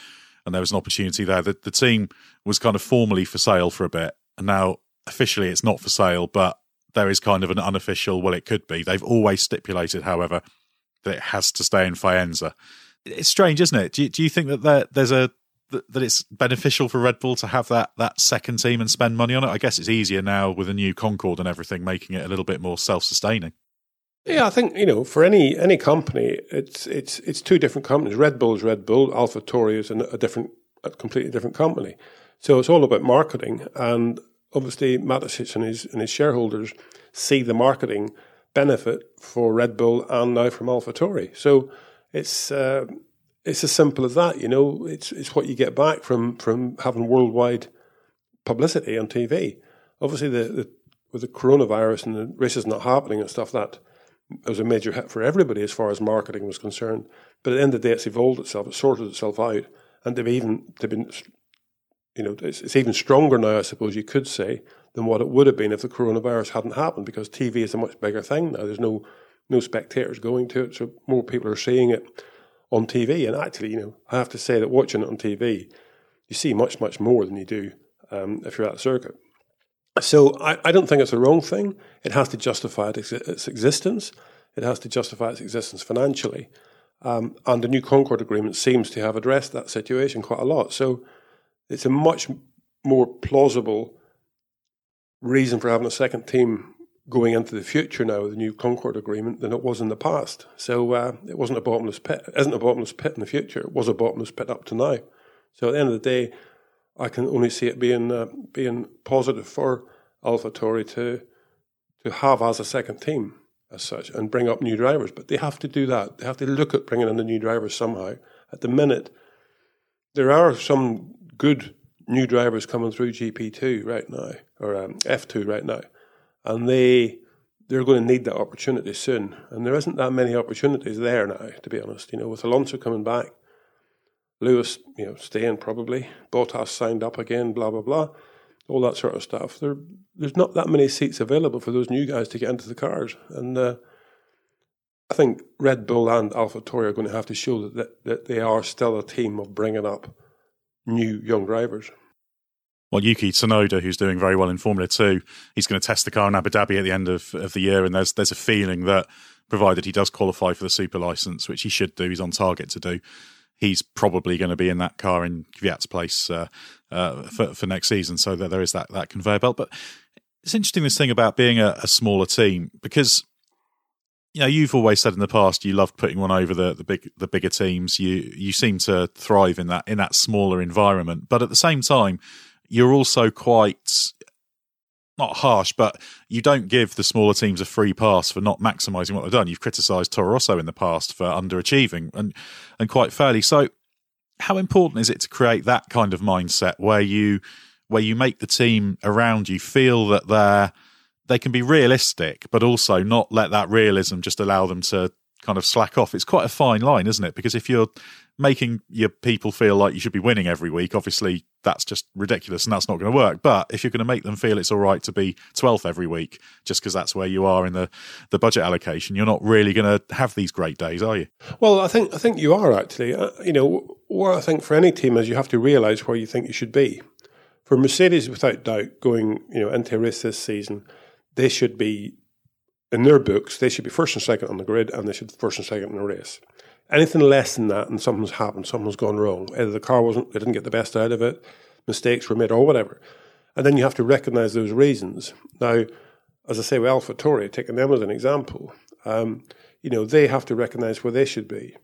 and 0.45 0.53
there 0.53 0.61
was 0.61 0.69
an 0.69 0.77
opportunity 0.77 1.23
there. 1.23 1.41
The, 1.41 1.57
the 1.63 1.71
team 1.71 2.09
was 2.45 2.59
kind 2.59 2.75
of 2.75 2.83
formally 2.83 3.25
for 3.25 3.39
sale 3.39 3.71
for 3.71 3.83
a 3.83 3.89
bit, 3.89 4.13
and 4.37 4.45
now 4.45 4.77
officially 5.07 5.49
it's 5.49 5.63
not 5.63 5.79
for 5.79 5.89
sale, 5.89 6.27
but 6.27 6.59
there 6.93 7.09
is 7.09 7.19
kind 7.19 7.43
of 7.43 7.49
an 7.49 7.57
unofficial, 7.57 8.21
well, 8.21 8.35
it 8.35 8.45
could 8.45 8.67
be. 8.67 8.83
They've 8.83 9.01
always 9.01 9.41
stipulated, 9.41 10.03
however, 10.03 10.43
that 11.07 11.17
it 11.17 11.23
has 11.23 11.51
to 11.53 11.63
stay 11.63 11.85
in 11.85 11.93
Faenza. 11.93 12.53
It's 13.05 13.29
strange, 13.29 13.61
isn't 13.61 13.77
it? 13.77 13.93
Do 13.93 14.03
you, 14.03 14.09
do 14.09 14.23
you 14.23 14.29
think 14.29 14.47
that 14.47 14.61
there, 14.61 14.85
there's 14.91 15.11
a 15.11 15.31
that 15.69 16.01
it's 16.01 16.21
beneficial 16.23 16.87
for 16.87 16.99
Red 16.99 17.19
Bull 17.19 17.35
to 17.37 17.47
have 17.47 17.67
that 17.67 17.91
that 17.97 18.21
second 18.21 18.57
team 18.59 18.79
and 18.79 18.89
spend 18.89 19.17
money 19.17 19.35
on 19.35 19.43
it? 19.43 19.49
I 19.49 19.57
guess 19.57 19.79
it's 19.79 19.89
easier 19.89 20.21
now 20.21 20.49
with 20.51 20.69
a 20.69 20.73
new 20.73 20.93
Concorde 20.93 21.39
and 21.39 21.47
everything, 21.47 21.83
making 21.83 22.15
it 22.15 22.25
a 22.25 22.27
little 22.27 22.45
bit 22.45 22.61
more 22.61 22.77
self 22.77 23.03
sustaining. 23.03 23.53
Yeah, 24.25 24.45
I 24.45 24.49
think 24.49 24.77
you 24.77 24.85
know 24.85 25.03
for 25.03 25.23
any 25.23 25.57
any 25.57 25.77
company, 25.77 26.39
it's 26.51 26.87
it's 26.87 27.19
it's 27.19 27.41
two 27.41 27.59
different 27.59 27.85
companies. 27.85 28.17
Red 28.17 28.39
Bull 28.39 28.55
is 28.55 28.63
Red 28.63 28.85
Bull. 28.85 29.09
AlphaTauri 29.09 29.77
is 29.77 29.91
a 29.91 30.17
different, 30.17 30.51
a 30.83 30.89
completely 30.89 31.31
different 31.31 31.55
company. 31.55 31.95
So 32.39 32.59
it's 32.59 32.69
all 32.69 32.83
about 32.83 33.01
marketing, 33.01 33.67
and 33.75 34.19
obviously 34.53 34.97
Mateschitz 34.97 35.55
and 35.55 35.63
his 35.63 35.85
and 35.85 36.01
his 36.01 36.09
shareholders 36.09 36.73
see 37.13 37.41
the 37.41 37.53
marketing 37.53 38.11
benefit 38.53 39.03
for 39.19 39.53
Red 39.53 39.77
Bull 39.77 40.05
and 40.09 40.33
now 40.33 40.49
from 40.49 40.67
AlphaTauri. 40.67 41.35
So 41.35 41.71
it's 42.13 42.51
uh, 42.51 42.85
it's 43.45 43.63
as 43.63 43.71
simple 43.71 44.05
as 44.05 44.15
that. 44.15 44.41
You 44.41 44.47
know, 44.47 44.85
it's 44.85 45.11
it's 45.11 45.35
what 45.35 45.47
you 45.47 45.55
get 45.55 45.75
back 45.75 46.03
from 46.03 46.37
from 46.37 46.77
having 46.83 47.07
worldwide 47.07 47.67
publicity 48.45 48.97
on 48.97 49.07
TV. 49.07 49.57
Obviously, 50.01 50.29
the, 50.29 50.43
the 50.43 50.69
with 51.11 51.21
the 51.21 51.27
coronavirus 51.27 52.05
and 52.05 52.15
the 52.15 52.33
races 52.37 52.67
not 52.67 52.81
happening 52.81 53.19
and 53.19 53.29
stuff 53.29 53.51
that 53.51 53.79
was 54.45 54.59
a 54.59 54.63
major 54.63 54.91
hit 54.91 55.09
for 55.09 55.23
everybody 55.23 55.61
as 55.61 55.71
far 55.71 55.89
as 55.89 56.01
marketing 56.01 56.45
was 56.45 56.57
concerned. 56.57 57.05
But 57.43 57.53
at 57.53 57.55
the 57.57 57.61
end 57.63 57.73
of 57.73 57.81
the 57.81 57.89
day, 57.89 57.93
it's 57.93 58.07
evolved 58.07 58.39
itself, 58.39 58.67
it's 58.67 58.77
sorted 58.77 59.07
itself 59.07 59.39
out, 59.39 59.65
and 60.03 60.15
they've 60.15 60.27
even 60.27 60.73
they've 60.79 60.89
been, 60.89 61.09
you 62.15 62.23
know, 62.23 62.35
it's, 62.41 62.61
it's 62.61 62.75
even 62.75 62.93
stronger 62.93 63.37
now, 63.37 63.59
I 63.59 63.61
suppose 63.61 63.95
you 63.95 64.03
could 64.03 64.27
say, 64.27 64.61
than 64.97 65.05
what 65.05 65.21
it 65.21 65.29
would 65.29 65.45
have 65.45 65.55
been 65.55 65.71
if 65.71 65.83
the 65.83 65.87
coronavirus 65.87 66.49
hadn't 66.49 66.73
happened, 66.73 67.05
because 67.05 67.29
TV 67.29 67.57
is 67.57 67.75
a 67.75 67.77
much 67.77 67.99
bigger 68.01 68.23
thing 68.23 68.53
now. 68.53 68.65
There's 68.65 68.79
no 68.79 69.03
no 69.47 69.59
spectators 69.59 70.17
going 70.17 70.47
to 70.49 70.63
it, 70.63 70.75
so 70.75 70.91
more 71.05 71.23
people 71.23 71.49
are 71.49 71.55
seeing 71.55 71.91
it 71.91 72.03
on 72.71 72.87
TV. 72.87 73.27
And 73.27 73.35
actually, 73.35 73.69
you 73.69 73.79
know, 73.79 73.95
I 74.09 74.17
have 74.17 74.27
to 74.29 74.39
say 74.39 74.59
that 74.59 74.71
watching 74.71 75.03
it 75.03 75.07
on 75.07 75.15
TV, 75.15 75.71
you 76.27 76.33
see 76.33 76.51
much 76.55 76.81
much 76.81 76.99
more 76.99 77.27
than 77.27 77.37
you 77.37 77.45
do 77.45 77.73
um, 78.09 78.41
if 78.43 78.57
you're 78.57 78.67
at 78.67 78.73
the 78.73 78.79
circuit. 78.79 79.15
So 80.01 80.35
I, 80.41 80.57
I, 80.65 80.71
don't 80.71 80.87
think 80.89 81.03
it's 81.03 81.13
a 81.13 81.19
wrong 81.19 81.41
thing. 81.41 81.75
It 82.03 82.13
has 82.13 82.29
to 82.29 82.37
justify 82.37 82.89
its, 82.89 83.11
its 83.11 83.47
existence. 83.47 84.11
It 84.55 84.63
has 84.63 84.79
to 84.79 84.89
justify 84.89 85.29
its 85.29 85.41
existence 85.41 85.83
financially. 85.83 86.49
Um, 87.03 87.35
and 87.45 87.63
the 87.63 87.67
new 87.67 87.81
Concorde 87.81 88.21
Agreement 88.21 88.55
seems 88.55 88.89
to 88.91 89.01
have 89.01 89.15
addressed 89.15 89.53
that 89.53 89.69
situation 89.69 90.23
quite 90.23 90.39
a 90.39 90.45
lot. 90.45 90.73
So 90.73 91.03
it's 91.69 91.85
a 91.85 91.89
much 91.89 92.27
more 92.83 93.07
plausible 93.07 93.96
reason 95.21 95.59
for 95.59 95.69
having 95.69 95.87
a 95.87 95.91
second 95.91 96.27
team 96.27 96.75
going 97.09 97.33
into 97.33 97.55
the 97.55 97.63
future 97.63 98.03
now 98.03 98.21
with 98.21 98.31
the 98.31 98.37
new 98.37 98.53
Concorde 98.53 98.97
Agreement 98.97 99.39
than 99.39 99.53
it 99.53 99.63
was 99.63 99.79
in 99.79 99.87
the 99.87 99.95
past. 99.95 100.45
So 100.57 100.93
uh, 100.93 101.15
it 101.27 101.37
wasn't 101.37 101.59
a 101.59 101.61
bottomless 101.61 101.99
pit. 101.99 102.23
It 102.27 102.33
isn't 102.37 102.53
a 102.53 102.59
bottomless 102.59 102.93
pit 102.93 103.13
in 103.15 103.21
the 103.21 103.25
future. 103.25 103.61
It 103.61 103.73
was 103.73 103.87
a 103.87 103.93
bottomless 103.93 104.31
pit 104.31 104.49
up 104.49 104.65
to 104.65 104.75
now. 104.75 104.97
So 105.53 105.69
at 105.69 105.71
the 105.71 105.79
end 105.79 105.89
of 105.89 105.93
the 105.93 106.09
day, 106.09 106.31
I 106.99 107.09
can 107.09 107.25
only 107.27 107.49
see 107.49 107.67
it 107.67 107.79
being 107.79 108.11
uh, 108.11 108.27
being 108.53 108.87
positive 109.03 109.47
for 109.47 109.85
AlphaTauri 110.23 110.87
to 110.95 111.21
to 112.03 112.11
have 112.11 112.41
as 112.41 112.59
a 112.59 112.65
second 112.65 113.01
team 113.01 113.35
as 113.71 113.83
such 113.83 114.09
and 114.09 114.31
bring 114.31 114.49
up 114.49 114.61
new 114.61 114.75
drivers. 114.75 115.11
But 115.11 115.27
they 115.27 115.37
have 115.37 115.59
to 115.59 115.67
do 115.67 115.85
that. 115.87 116.17
They 116.17 116.25
have 116.25 116.37
to 116.37 116.45
look 116.45 116.73
at 116.73 116.87
bringing 116.87 117.09
in 117.09 117.17
the 117.17 117.23
new 117.23 117.39
drivers 117.39 117.75
somehow. 117.75 118.15
At 118.51 118.61
the 118.61 118.67
minute, 118.67 119.13
there 120.15 120.31
are 120.31 120.55
some 120.55 121.15
good 121.37 121.75
new 122.07 122.25
drivers 122.25 122.65
coming 122.65 122.91
through 122.91 123.11
GP2 123.11 123.85
right 123.85 124.09
now 124.09 124.31
or 124.59 124.75
um, 124.75 124.93
F2 124.99 125.45
right 125.47 125.65
now, 125.65 125.81
and 126.45 126.67
they 126.67 127.19
they're 127.67 127.83
going 127.83 128.01
to 128.01 128.13
need 128.13 128.25
that 128.25 128.37
opportunity 128.37 128.93
soon. 128.93 129.35
And 129.49 129.65
there 129.65 129.75
isn't 129.75 129.97
that 129.97 130.11
many 130.11 130.35
opportunities 130.35 130.97
there 130.97 131.27
now, 131.27 131.49
to 131.61 131.69
be 131.69 131.81
honest. 131.81 132.11
You 132.13 132.19
know, 132.19 132.29
with 132.29 132.43
Alonso 132.43 132.77
coming 132.77 133.03
back, 133.03 133.27
Lewis, 134.39 134.79
you 134.97 135.05
know, 135.05 135.15
staying 135.15 135.57
probably. 135.57 136.07
Bottas 136.31 136.69
signed 136.69 137.03
up 137.03 137.17
again, 137.17 137.53
blah, 137.53 137.71
blah, 137.71 137.81
blah. 137.81 138.09
All 138.67 138.81
that 138.81 138.97
sort 138.97 139.15
of 139.15 139.23
stuff. 139.23 139.59
There, 139.59 139.77
there's 140.15 140.37
not 140.37 140.53
that 140.53 140.69
many 140.69 140.87
seats 140.87 141.19
available 141.19 141.59
for 141.59 141.71
those 141.71 141.89
new 141.89 142.05
guys 142.05 142.27
to 142.29 142.39
get 142.39 142.49
into 142.49 142.67
the 142.69 142.75
cars. 142.75 143.15
And 143.29 143.57
uh, 143.57 143.75
I 145.09 145.13
think 145.13 145.41
Red 145.59 145.87
Bull 145.87 146.09
and 146.09 146.31
AlphaTauri 146.31 146.85
are 146.85 146.93
going 146.93 147.07
to 147.07 147.13
have 147.13 147.25
to 147.27 147.33
show 147.33 147.61
that, 147.61 147.75
that, 147.75 148.03
that 148.03 148.25
they 148.25 148.39
are 148.39 148.63
still 148.63 148.97
a 148.97 149.05
team 149.05 149.39
of 149.39 149.55
bringing 149.55 149.85
up 149.85 150.15
new 150.87 151.19
young 151.23 151.45
drivers. 151.45 151.91
Well, 152.91 153.03
Yuki 153.03 153.31
Tsunoda, 153.31 153.81
who's 153.81 153.97
doing 153.97 154.17
very 154.17 154.35
well 154.35 154.49
in 154.49 154.57
Formula 154.57 154.87
Two, 154.87 155.21
he's 155.55 155.67
going 155.67 155.79
to 155.79 155.85
test 155.85 156.05
the 156.05 156.11
car 156.11 156.27
in 156.27 156.35
Abu 156.35 156.49
Dhabi 156.49 156.77
at 156.77 156.83
the 156.83 156.91
end 156.91 157.09
of, 157.09 157.35
of 157.35 157.53
the 157.53 157.59
year, 157.59 157.85
and 157.85 157.93
there's 157.93 158.13
there's 158.13 158.31
a 158.31 158.35
feeling 158.35 158.85
that 158.85 159.07
provided 159.49 159.85
he 159.85 159.91
does 159.91 160.09
qualify 160.09 160.53
for 160.53 160.63
the 160.63 160.69
super 160.69 160.99
license, 160.99 161.47
which 161.47 161.61
he 161.61 161.69
should 161.69 161.95
do, 161.95 162.09
he's 162.09 162.21
on 162.21 162.31
target 162.31 162.69
to 162.69 162.79
do, 162.79 162.99
he's 163.57 163.81
probably 163.81 164.37
going 164.37 164.49
to 164.49 164.55
be 164.55 164.69
in 164.69 164.77
that 164.77 164.97
car 164.97 165.25
in 165.25 165.45
Kvyat's 165.57 165.85
place 165.85 166.29
uh, 166.29 166.47
uh, 166.91 167.23
for, 167.23 167.53
for 167.53 167.65
next 167.65 167.87
season. 167.87 168.17
So 168.17 168.35
there, 168.35 168.47
there 168.47 168.61
is 168.61 168.71
that, 168.73 168.87
that 168.91 169.09
conveyor 169.09 169.39
belt. 169.39 169.57
But 169.57 169.69
it's 170.43 170.53
interesting 170.53 170.83
this 170.83 170.97
thing 170.97 171.11
about 171.11 171.35
being 171.35 171.59
a, 171.59 171.77
a, 171.83 171.87
smaller 171.87 172.25
team 172.25 172.71
because 172.81 173.23
you 174.37 174.41
know 174.41 174.47
you've 174.47 174.75
always 174.75 174.99
said 174.99 175.13
in 175.13 175.19
the 175.19 175.27
past 175.27 175.65
you 175.65 175.73
loved 175.73 175.97
putting 175.97 176.19
one 176.19 176.29
over 176.29 176.53
the, 176.53 176.75
the 176.75 176.83
big 176.83 177.09
the 177.17 177.27
bigger 177.27 177.49
teams. 177.49 177.97
You 177.97 178.31
you 178.35 178.51
seem 178.51 178.77
to 178.79 179.07
thrive 179.15 179.57
in 179.57 179.65
that 179.67 179.83
in 179.87 179.97
that 179.97 180.13
smaller 180.13 180.61
environment, 180.61 181.27
but 181.27 181.41
at 181.41 181.49
the 181.49 181.55
same 181.55 181.81
time 181.81 182.19
you're 182.69 182.93
also 182.93 183.31
quite 183.31 184.11
not 185.17 185.37
harsh, 185.37 185.73
but 185.73 185.99
you 186.29 186.43
don't 186.43 186.67
give 186.67 186.93
the 186.93 187.03
smaller 187.03 187.33
teams 187.33 187.61
a 187.61 187.65
free 187.65 187.95
pass 187.95 188.29
for 188.29 188.39
not 188.39 188.59
maximising 188.59 189.15
what 189.15 189.23
they've 189.23 189.31
done. 189.31 189.47
You've 189.47 189.59
criticised 189.59 190.11
Toro 190.11 190.33
Rosso 190.33 190.59
in 190.59 190.67
the 190.67 190.73
past 190.73 191.15
for 191.15 191.25
underachieving, 191.25 192.13
and 192.13 192.35
and 192.79 192.87
quite 192.87 193.11
fairly. 193.11 193.41
So, 193.41 193.69
how 194.41 194.57
important 194.57 195.01
is 195.01 195.09
it 195.09 195.19
to 195.21 195.29
create 195.29 195.65
that 195.65 195.89
kind 195.89 196.13
of 196.13 196.21
mindset 196.21 196.75
where 196.77 197.01
you 197.01 197.39
where 197.87 198.03
you 198.03 198.15
make 198.15 198.37
the 198.37 198.45
team 198.45 198.99
around 199.03 199.49
you 199.49 199.59
feel 199.59 200.07
that 200.09 200.27
they're 200.27 200.73
they 201.27 201.39
can 201.39 201.51
be 201.51 201.61
realistic, 201.61 202.45
but 202.51 202.63
also 202.63 203.03
not 203.03 203.31
let 203.31 203.51
that 203.51 203.69
realism 203.69 204.21
just 204.21 204.39
allow 204.39 204.65
them 204.65 204.81
to 204.81 205.11
kind 205.41 205.57
of 205.57 205.65
slack 205.65 205.97
off. 205.97 206.15
It's 206.15 206.25
quite 206.25 206.45
a 206.45 206.49
fine 206.49 206.81
line, 206.81 207.07
isn't 207.07 207.23
it? 207.23 207.35
Because 207.35 207.55
if 207.55 207.69
you're 207.69 207.87
making 208.37 208.81
your 208.89 209.09
people 209.09 209.51
feel 209.51 209.75
like 209.75 209.93
you 209.93 209.99
should 209.99 210.11
be 210.11 210.19
winning 210.19 210.47
every 210.47 210.69
week, 210.69 210.93
obviously 210.93 211.45
that's 211.63 211.85
just 211.85 212.05
ridiculous 212.15 212.65
and 212.65 212.73
that's 212.73 212.87
not 212.87 212.99
going 212.99 213.11
to 213.11 213.15
work. 213.15 213.41
But 213.41 213.67
if 213.71 213.83
you're 213.83 213.91
going 213.91 213.99
to 213.99 214.05
make 214.05 214.23
them 214.23 214.35
feel 214.35 214.57
it's 214.57 214.71
all 214.71 214.77
right 214.77 215.01
to 215.03 215.11
be 215.11 215.35
12th 215.55 215.85
every 215.85 216.07
week, 216.07 216.41
just 216.65 216.81
because 216.81 216.93
that's 216.93 217.15
where 217.15 217.27
you 217.27 217.45
are 217.45 217.65
in 217.65 217.73
the, 217.73 217.89
the 218.29 218.39
budget 218.39 218.63
allocation, 218.63 219.15
you're 219.15 219.25
not 219.25 219.41
really 219.43 219.73
going 219.73 219.99
to 219.99 220.15
have 220.15 220.35
these 220.35 220.51
great 220.51 220.77
days, 220.77 221.01
are 221.01 221.17
you? 221.17 221.27
Well, 221.59 221.79
I 221.79 221.87
think 221.87 222.13
I 222.13 222.17
think 222.17 222.37
you 222.37 222.53
are 222.53 222.73
actually. 222.73 223.15
Uh, 223.15 223.29
you 223.43 223.53
know, 223.53 223.97
what 224.07 224.35
I 224.35 224.41
think 224.41 224.63
for 224.63 224.75
any 224.75 224.91
team 224.91 225.17
is 225.17 225.29
you 225.29 225.35
have 225.35 225.49
to 225.49 225.59
realise 225.59 226.07
where 226.07 226.17
you 226.17 226.25
think 226.25 226.47
you 226.47 226.53
should 226.53 226.71
be. 226.71 227.01
For 227.63 227.75
Mercedes, 227.75 228.29
without 228.29 228.63
doubt, 228.63 229.01
going 229.01 229.43
you 229.49 229.61
know 229.61 229.69
into 229.69 229.95
a 229.95 229.99
race 229.99 230.21
this 230.21 230.39
season, 230.39 230.85
they 231.37 231.47
should 231.47 231.77
be 231.77 232.15
in 232.91 233.03
their 233.03 233.19
books. 233.19 233.57
They 233.57 233.69
should 233.69 233.83
be 233.83 233.89
first 233.89 234.15
and 234.15 234.23
second 234.23 234.49
on 234.49 234.57
the 234.57 234.63
grid, 234.65 234.89
and 234.89 235.07
they 235.07 235.13
should 235.13 235.29
be 235.29 235.35
first 235.37 235.57
and 235.57 235.65
second 235.65 235.91
in 235.91 235.95
the 235.95 236.03
race. 236.03 236.41
Anything 236.89 237.21
less 237.21 237.55
than 237.55 237.67
that, 237.67 237.89
and 237.89 238.01
something's 238.01 238.31
happened, 238.31 238.65
something's 238.65 238.95
gone 238.95 239.17
wrong. 239.17 239.47
Either 239.53 239.71
the 239.71 239.79
car 239.79 240.01
wasn't, 240.01 240.31
they 240.33 240.39
didn't 240.39 240.53
get 240.53 240.63
the 240.63 240.71
best 240.71 240.95
out 240.95 241.11
of 241.11 241.21
it, 241.21 241.43
mistakes 241.87 242.27
were 242.27 242.35
made, 242.35 242.51
or 242.51 242.65
whatever. 242.65 242.99
And 243.55 243.65
then 243.65 243.77
you 243.77 243.83
have 243.83 243.95
to 243.95 244.03
recognize 244.03 244.53
those 244.53 244.71
reasons. 244.71 245.33
Now, 245.59 245.85
as 246.49 246.59
I 246.59 246.63
say, 246.63 246.79
with 246.79 246.89
AlphaTauri, 246.89 247.51
taking 247.51 247.75
them 247.75 247.93
as 247.93 248.01
an 248.01 248.11
example, 248.11 248.73
um, 249.05 249.43
you 249.81 249.89
know, 249.89 250.05
they 250.05 250.27
have 250.27 250.45
to 250.45 250.55
recognize 250.55 251.03
where 251.03 251.13
they 251.13 251.25
should 251.25 251.47
be. 251.47 251.75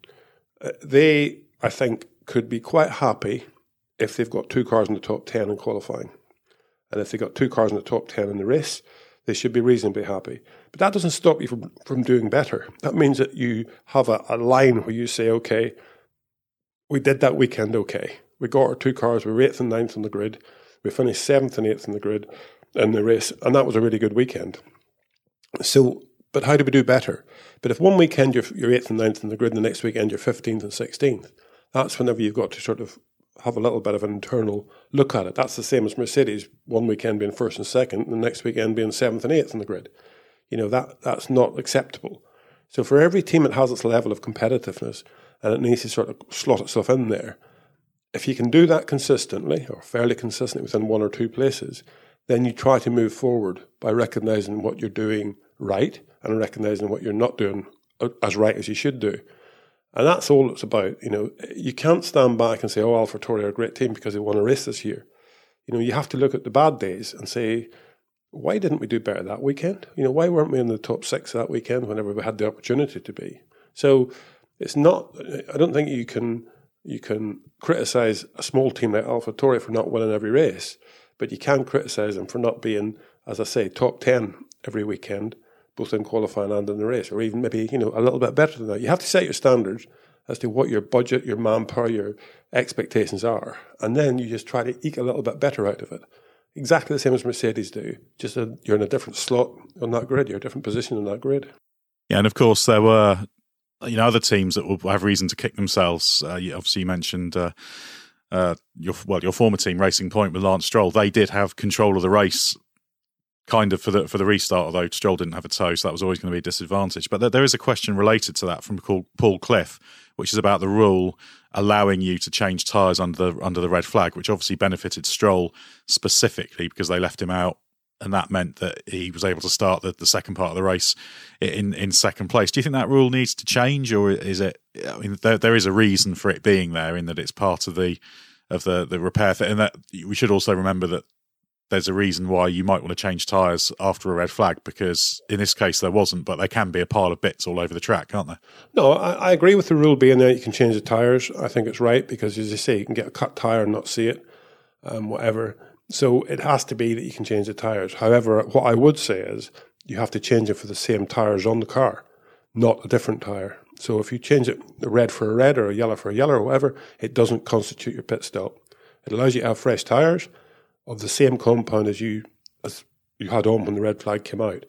Uh, 0.61 0.71
they, 0.83 1.39
I 1.61 1.69
think, 1.69 2.07
could 2.25 2.49
be 2.49 2.59
quite 2.59 2.89
happy 2.89 3.45
if 3.99 4.15
they've 4.17 4.29
got 4.29 4.49
two 4.49 4.65
cars 4.65 4.87
in 4.87 4.93
the 4.93 4.99
top 4.99 5.25
10 5.25 5.49
in 5.49 5.57
qualifying. 5.57 6.09
And 6.91 7.01
if 7.01 7.11
they've 7.11 7.21
got 7.21 7.35
two 7.35 7.49
cars 7.49 7.71
in 7.71 7.75
the 7.75 7.83
top 7.83 8.07
10 8.07 8.29
in 8.29 8.37
the 8.37 8.45
race, 8.45 8.81
they 9.25 9.33
should 9.33 9.53
be 9.53 9.61
reasonably 9.61 10.03
happy. 10.03 10.39
But 10.71 10.79
that 10.79 10.93
doesn't 10.93 11.11
stop 11.11 11.41
you 11.41 11.47
from, 11.47 11.71
from 11.85 12.03
doing 12.03 12.29
better. 12.29 12.67
That 12.81 12.95
means 12.95 13.17
that 13.17 13.35
you 13.35 13.65
have 13.85 14.09
a, 14.09 14.23
a 14.29 14.37
line 14.37 14.83
where 14.83 14.95
you 14.95 15.07
say, 15.07 15.29
okay, 15.29 15.73
we 16.89 16.99
did 16.99 17.21
that 17.21 17.35
weekend 17.35 17.75
okay. 17.75 18.17
We 18.39 18.47
got 18.47 18.67
our 18.67 18.75
two 18.75 18.93
cars, 18.93 19.25
we 19.25 19.31
were 19.31 19.41
eighth 19.41 19.59
and 19.59 19.69
ninth 19.69 19.95
on 19.95 20.03
the 20.03 20.09
grid. 20.09 20.43
We 20.83 20.91
finished 20.91 21.23
seventh 21.23 21.57
and 21.57 21.65
eighth 21.65 21.87
in 21.87 21.93
the 21.93 21.99
grid 21.99 22.27
in 22.75 22.91
the 22.91 23.03
race, 23.03 23.31
and 23.41 23.55
that 23.55 23.65
was 23.65 23.75
a 23.75 23.81
really 23.81 23.99
good 23.99 24.13
weekend. 24.13 24.59
So, 25.61 26.01
but 26.31 26.43
how 26.43 26.57
do 26.57 26.65
we 26.65 26.71
do 26.71 26.83
better? 26.83 27.23
But 27.61 27.71
if 27.71 27.79
one 27.79 27.97
weekend 27.97 28.35
you're, 28.35 28.43
you're 28.55 28.73
eighth 28.73 28.89
and 28.89 28.99
ninth 28.99 29.23
in 29.23 29.29
the 29.29 29.37
grid, 29.37 29.53
and 29.53 29.57
the 29.57 29.67
next 29.67 29.83
weekend 29.83 30.11
you're 30.11 30.19
15th 30.19 30.63
and 30.63 30.71
16th, 30.71 31.31
that's 31.71 31.97
whenever 31.99 32.21
you've 32.21 32.33
got 32.33 32.51
to 32.51 32.61
sort 32.61 32.81
of 32.81 32.99
have 33.43 33.57
a 33.57 33.59
little 33.59 33.81
bit 33.81 33.95
of 33.95 34.03
an 34.03 34.11
internal 34.11 34.69
look 34.91 35.15
at 35.15 35.25
it. 35.25 35.35
That's 35.35 35.55
the 35.55 35.63
same 35.63 35.85
as 35.85 35.97
Mercedes, 35.97 36.47
one 36.65 36.87
weekend 36.87 37.19
being 37.19 37.31
first 37.31 37.57
and 37.57 37.65
second, 37.65 38.03
and 38.03 38.13
the 38.13 38.17
next 38.17 38.43
weekend 38.43 38.75
being 38.75 38.91
seventh 38.91 39.23
and 39.23 39.33
eighth 39.33 39.53
in 39.53 39.59
the 39.59 39.65
grid. 39.65 39.89
You 40.49 40.57
know, 40.57 40.67
that 40.69 41.01
that's 41.01 41.29
not 41.29 41.57
acceptable. 41.57 42.23
So 42.69 42.83
for 42.83 42.99
every 42.99 43.21
team 43.21 43.45
it 43.45 43.53
has 43.53 43.71
its 43.71 43.85
level 43.85 44.11
of 44.11 44.21
competitiveness 44.21 45.03
and 45.41 45.53
it 45.53 45.61
needs 45.61 45.81
to 45.81 45.89
sort 45.89 46.09
of 46.09 46.17
slot 46.29 46.61
itself 46.61 46.89
in 46.89 47.09
there. 47.09 47.37
If 48.13 48.27
you 48.27 48.35
can 48.35 48.49
do 48.49 48.65
that 48.67 48.87
consistently 48.87 49.67
or 49.69 49.81
fairly 49.81 50.15
consistently 50.15 50.63
within 50.63 50.87
one 50.87 51.01
or 51.01 51.09
two 51.09 51.27
places, 51.27 51.83
then 52.27 52.45
you 52.45 52.51
try 52.51 52.79
to 52.79 52.89
move 52.89 53.13
forward 53.13 53.61
by 53.79 53.91
recognizing 53.91 54.61
what 54.61 54.79
you're 54.79 54.89
doing 54.89 55.35
right 55.59 55.99
and 56.21 56.39
recognizing 56.39 56.89
what 56.89 57.01
you're 57.01 57.13
not 57.13 57.37
doing 57.37 57.65
as 58.21 58.35
right 58.35 58.55
as 58.55 58.67
you 58.67 58.75
should 58.75 58.99
do. 58.99 59.19
And 59.93 60.07
that's 60.07 60.29
all 60.29 60.51
it's 60.51 60.63
about. 60.63 61.01
You 61.03 61.09
know, 61.09 61.31
you 61.55 61.73
can't 61.73 62.03
stand 62.03 62.37
back 62.37 62.61
and 62.61 62.71
say, 62.71 62.81
"Oh, 62.81 62.93
AlphaTauri 62.93 63.43
are 63.43 63.49
a 63.49 63.53
great 63.53 63.75
team 63.75 63.93
because 63.93 64.13
they 64.13 64.19
won 64.19 64.37
a 64.37 64.43
race 64.43 64.65
this 64.65 64.83
year." 64.83 65.05
You 65.67 65.73
know, 65.73 65.79
you 65.79 65.93
have 65.93 66.09
to 66.09 66.17
look 66.17 66.33
at 66.33 66.43
the 66.43 66.49
bad 66.49 66.79
days 66.79 67.13
and 67.13 67.29
say, 67.29 67.69
why 68.33 68.57
didn't 68.57 68.79
we 68.79 68.87
do 68.87 68.99
better 68.99 69.21
that 69.21 69.43
weekend? 69.43 69.85
You 69.95 70.03
know, 70.03 70.11
why 70.11 70.27
weren't 70.27 70.51
we 70.51 70.59
in 70.59 70.67
the 70.67 70.79
top 70.79 71.05
six 71.05 71.31
that 71.33 71.51
weekend 71.51 71.87
whenever 71.87 72.11
we 72.11 72.23
had 72.23 72.39
the 72.39 72.47
opportunity 72.47 72.99
to 72.99 73.13
be? 73.13 73.41
So 73.75 74.11
it's 74.59 74.75
not. 74.75 75.15
I 75.53 75.57
don't 75.57 75.71
think 75.71 75.89
you 75.89 76.05
can 76.05 76.47
you 76.83 76.99
can 76.99 77.41
criticize 77.61 78.25
a 78.35 78.43
small 78.43 78.71
team 78.71 78.93
like 78.93 79.05
AlphaTauri 79.05 79.61
for 79.61 79.71
not 79.71 79.91
winning 79.91 80.11
every 80.11 80.31
race, 80.31 80.77
but 81.19 81.31
you 81.31 81.37
can 81.37 81.63
criticize 81.63 82.15
them 82.15 82.25
for 82.25 82.39
not 82.39 82.61
being, 82.61 82.97
as 83.27 83.39
I 83.39 83.43
say, 83.43 83.69
top 83.69 84.01
ten 84.01 84.33
every 84.65 84.83
weekend, 84.83 85.35
both 85.75 85.93
in 85.93 86.03
qualifying 86.03 86.51
and 86.51 86.69
in 86.69 86.77
the 86.77 86.85
race, 86.85 87.11
or 87.11 87.21
even 87.21 87.41
maybe 87.41 87.69
you 87.71 87.77
know 87.77 87.91
a 87.95 88.01
little 88.01 88.19
bit 88.19 88.35
better 88.35 88.57
than 88.57 88.67
that. 88.67 88.81
You 88.81 88.87
have 88.87 88.99
to 88.99 89.07
set 89.07 89.23
your 89.23 89.33
standards 89.33 89.87
as 90.27 90.39
to 90.39 90.49
what 90.49 90.69
your 90.69 90.81
budget, 90.81 91.25
your 91.25 91.37
manpower, 91.37 91.89
your 91.89 92.15
expectations 92.53 93.23
are, 93.23 93.57
and 93.79 93.95
then 93.95 94.17
you 94.17 94.29
just 94.29 94.47
try 94.47 94.63
to 94.63 94.87
eke 94.87 94.97
a 94.97 95.03
little 95.03 95.23
bit 95.23 95.39
better 95.39 95.67
out 95.67 95.81
of 95.81 95.91
it. 95.91 96.01
Exactly 96.55 96.95
the 96.95 96.99
same 96.99 97.13
as 97.13 97.25
Mercedes 97.25 97.71
do. 97.71 97.97
Just 98.19 98.37
a, 98.37 98.57
you're 98.63 98.75
in 98.75 98.83
a 98.83 98.87
different 98.87 99.17
slot 99.17 99.51
on 99.81 99.91
that 99.91 100.07
grid. 100.07 100.29
You're 100.29 100.37
a 100.37 100.41
different 100.41 100.63
position 100.63 100.97
on 100.97 101.05
that 101.05 101.19
grid. 101.19 101.51
Yeah, 102.09 102.19
and 102.19 102.27
of 102.27 102.35
course 102.35 102.65
there 102.65 102.81
were 102.81 103.25
you 103.87 103.97
know 103.97 104.07
other 104.07 104.19
teams 104.19 104.55
that 104.55 104.67
will 104.67 104.77
have 104.89 105.03
reason 105.03 105.27
to 105.29 105.35
kick 105.35 105.55
themselves. 105.55 106.23
Uh, 106.25 106.35
you, 106.35 106.53
obviously, 106.53 106.81
you 106.81 106.85
mentioned 106.85 107.35
uh, 107.35 107.51
uh, 108.31 108.55
your 108.77 108.95
well 109.05 109.21
your 109.21 109.31
former 109.31 109.57
team, 109.57 109.79
Racing 109.79 110.09
Point, 110.09 110.33
with 110.33 110.43
Lance 110.43 110.65
Stroll. 110.65 110.91
They 110.91 111.09
did 111.09 111.29
have 111.29 111.55
control 111.55 111.95
of 111.95 112.01
the 112.01 112.09
race, 112.09 112.55
kind 113.47 113.73
of 113.73 113.81
for 113.81 113.91
the 113.91 114.07
for 114.07 114.17
the 114.17 114.25
restart. 114.25 114.65
Although 114.65 114.89
Stroll 114.89 115.17
didn't 115.17 115.33
have 115.33 115.45
a 115.45 115.49
tow, 115.49 115.75
so 115.75 115.87
that 115.87 115.91
was 115.91 116.03
always 116.03 116.19
going 116.19 116.31
to 116.31 116.35
be 116.35 116.39
a 116.39 116.41
disadvantage. 116.41 117.09
But 117.09 117.19
there, 117.19 117.29
there 117.29 117.43
is 117.43 117.53
a 117.53 117.59
question 117.59 117.97
related 117.97 118.35
to 118.37 118.45
that 118.47 118.63
from 118.63 118.79
Paul 119.17 119.39
Cliff, 119.39 119.79
which 120.15 120.33
is 120.33 120.37
about 120.37 120.59
the 120.59 120.67
rule 120.67 121.17
allowing 121.51 122.01
you 122.01 122.17
to 122.17 122.31
change 122.31 122.65
tyres 122.65 122.99
under 122.99 123.31
the 123.31 123.43
under 123.43 123.61
the 123.61 123.69
red 123.69 123.85
flag, 123.85 124.15
which 124.15 124.29
obviously 124.29 124.55
benefited 124.55 125.05
Stroll 125.05 125.53
specifically 125.87 126.67
because 126.67 126.87
they 126.87 126.99
left 126.99 127.21
him 127.21 127.29
out 127.29 127.57
and 128.03 128.13
that 128.13 128.29
meant 128.29 128.57
that 128.57 128.83
he 128.85 129.11
was 129.11 129.23
able 129.23 129.41
to 129.41 129.49
start 129.49 129.81
the, 129.81 129.93
the 129.93 130.05
second 130.05 130.35
part 130.35 130.49
of 130.49 130.55
the 130.55 130.63
race 130.63 130.93
in 131.39 131.73
in 131.73 131.91
second 131.91 132.27
place. 132.27 132.51
Do 132.51 132.59
you 132.59 132.63
think 132.63 132.73
that 132.73 132.89
rule 132.89 133.09
needs 133.09 133.33
to 133.35 133.45
change, 133.45 133.93
or 133.93 134.11
is 134.11 134.41
it? 134.41 134.57
I 134.87 134.97
mean, 134.97 135.17
there 135.21 135.37
there 135.37 135.55
is 135.55 135.65
a 135.65 135.71
reason 135.71 136.15
for 136.15 136.29
it 136.29 136.43
being 136.43 136.73
there 136.73 136.97
in 136.97 137.05
that 137.05 137.19
it's 137.19 137.31
part 137.31 137.67
of 137.67 137.75
the 137.75 137.97
of 138.49 138.65
the 138.65 138.85
the 138.85 138.99
repair 138.99 139.33
thing, 139.33 139.51
and 139.51 139.59
that 139.59 139.75
we 140.05 140.15
should 140.15 140.31
also 140.31 140.53
remember 140.53 140.85
that 140.87 141.05
there's 141.73 141.87
a 141.87 141.93
reason 141.93 142.29
why 142.29 142.47
you 142.47 142.63
might 142.63 142.83
want 142.83 142.89
to 142.89 142.95
change 142.95 143.25
tyres 143.25 143.71
after 143.79 144.11
a 144.11 144.13
red 144.13 144.29
flag 144.29 144.63
because 144.63 145.21
in 145.27 145.39
this 145.39 145.55
case 145.55 145.79
there 145.79 145.89
wasn't, 145.89 146.23
but 146.23 146.35
there 146.35 146.47
can 146.47 146.69
be 146.69 146.79
a 146.79 146.85
pile 146.85 147.11
of 147.11 147.19
bits 147.19 147.47
all 147.47 147.59
over 147.59 147.73
the 147.73 147.79
track, 147.79 148.09
can't 148.09 148.27
there? 148.27 148.39
No, 148.75 148.91
I, 148.91 149.13
I 149.13 149.31
agree 149.31 149.55
with 149.55 149.69
the 149.69 149.75
rule 149.75 149.95
being 149.95 150.19
there. 150.19 150.31
You 150.31 150.39
can 150.39 150.51
change 150.51 150.75
the 150.75 150.81
tyres. 150.81 151.31
I 151.31 151.47
think 151.47 151.67
it's 151.67 151.79
right 151.79 152.07
because, 152.07 152.37
as 152.37 152.51
you 152.51 152.57
say, 152.57 152.77
you 152.77 152.85
can 152.85 152.93
get 152.93 153.07
a 153.07 153.11
cut 153.11 153.35
tyre 153.35 153.63
and 153.63 153.71
not 153.71 153.87
see 153.87 154.07
it, 154.07 154.23
um, 154.83 155.09
whatever. 155.09 155.57
So 155.89 156.21
it 156.23 156.41
has 156.41 156.63
to 156.65 156.75
be 156.75 156.93
that 156.93 157.03
you 157.03 157.11
can 157.11 157.25
change 157.25 157.47
the 157.47 157.55
tyres. 157.55 157.95
However, 157.95 158.43
what 158.43 158.67
I 158.67 158.75
would 158.75 158.99
say 158.99 159.19
is 159.19 159.49
you 159.85 159.97
have 159.97 160.11
to 160.11 160.19
change 160.19 160.51
it 160.51 160.55
for 160.55 160.67
the 160.67 160.75
same 160.75 161.07
tyres 161.07 161.47
on 161.47 161.59
the 161.59 161.65
car, 161.65 162.05
not 162.53 162.85
a 162.85 162.87
different 162.87 163.21
tyre. 163.21 163.57
So 163.79 163.99
if 163.99 164.11
you 164.11 164.19
change 164.19 164.47
it 164.47 164.61
red 164.79 165.11
for 165.11 165.31
a 165.31 165.35
red 165.35 165.57
or 165.57 165.71
a 165.71 165.73
yellow 165.73 165.95
for 165.95 166.11
a 166.11 166.13
yellow 166.13 166.35
or 166.35 166.43
whatever, 166.43 166.75
it 166.99 167.15
doesn't 167.15 167.45
constitute 167.45 167.95
your 167.95 168.03
pit 168.03 168.23
stop. 168.23 168.59
It 169.07 169.11
allows 169.11 169.33
you 169.33 169.41
to 169.41 169.47
have 169.47 169.57
fresh 169.57 169.83
tyres 169.83 170.29
of 170.87 170.99
the 170.99 171.09
same 171.09 171.37
compound 171.37 171.87
as 171.87 172.01
you 172.01 172.23
as 172.63 172.83
you 173.19 173.29
had 173.29 173.47
on 173.47 173.65
when 173.65 173.75
the 173.75 173.81
red 173.81 174.01
flag 174.01 174.23
came 174.23 174.41
out. 174.41 174.65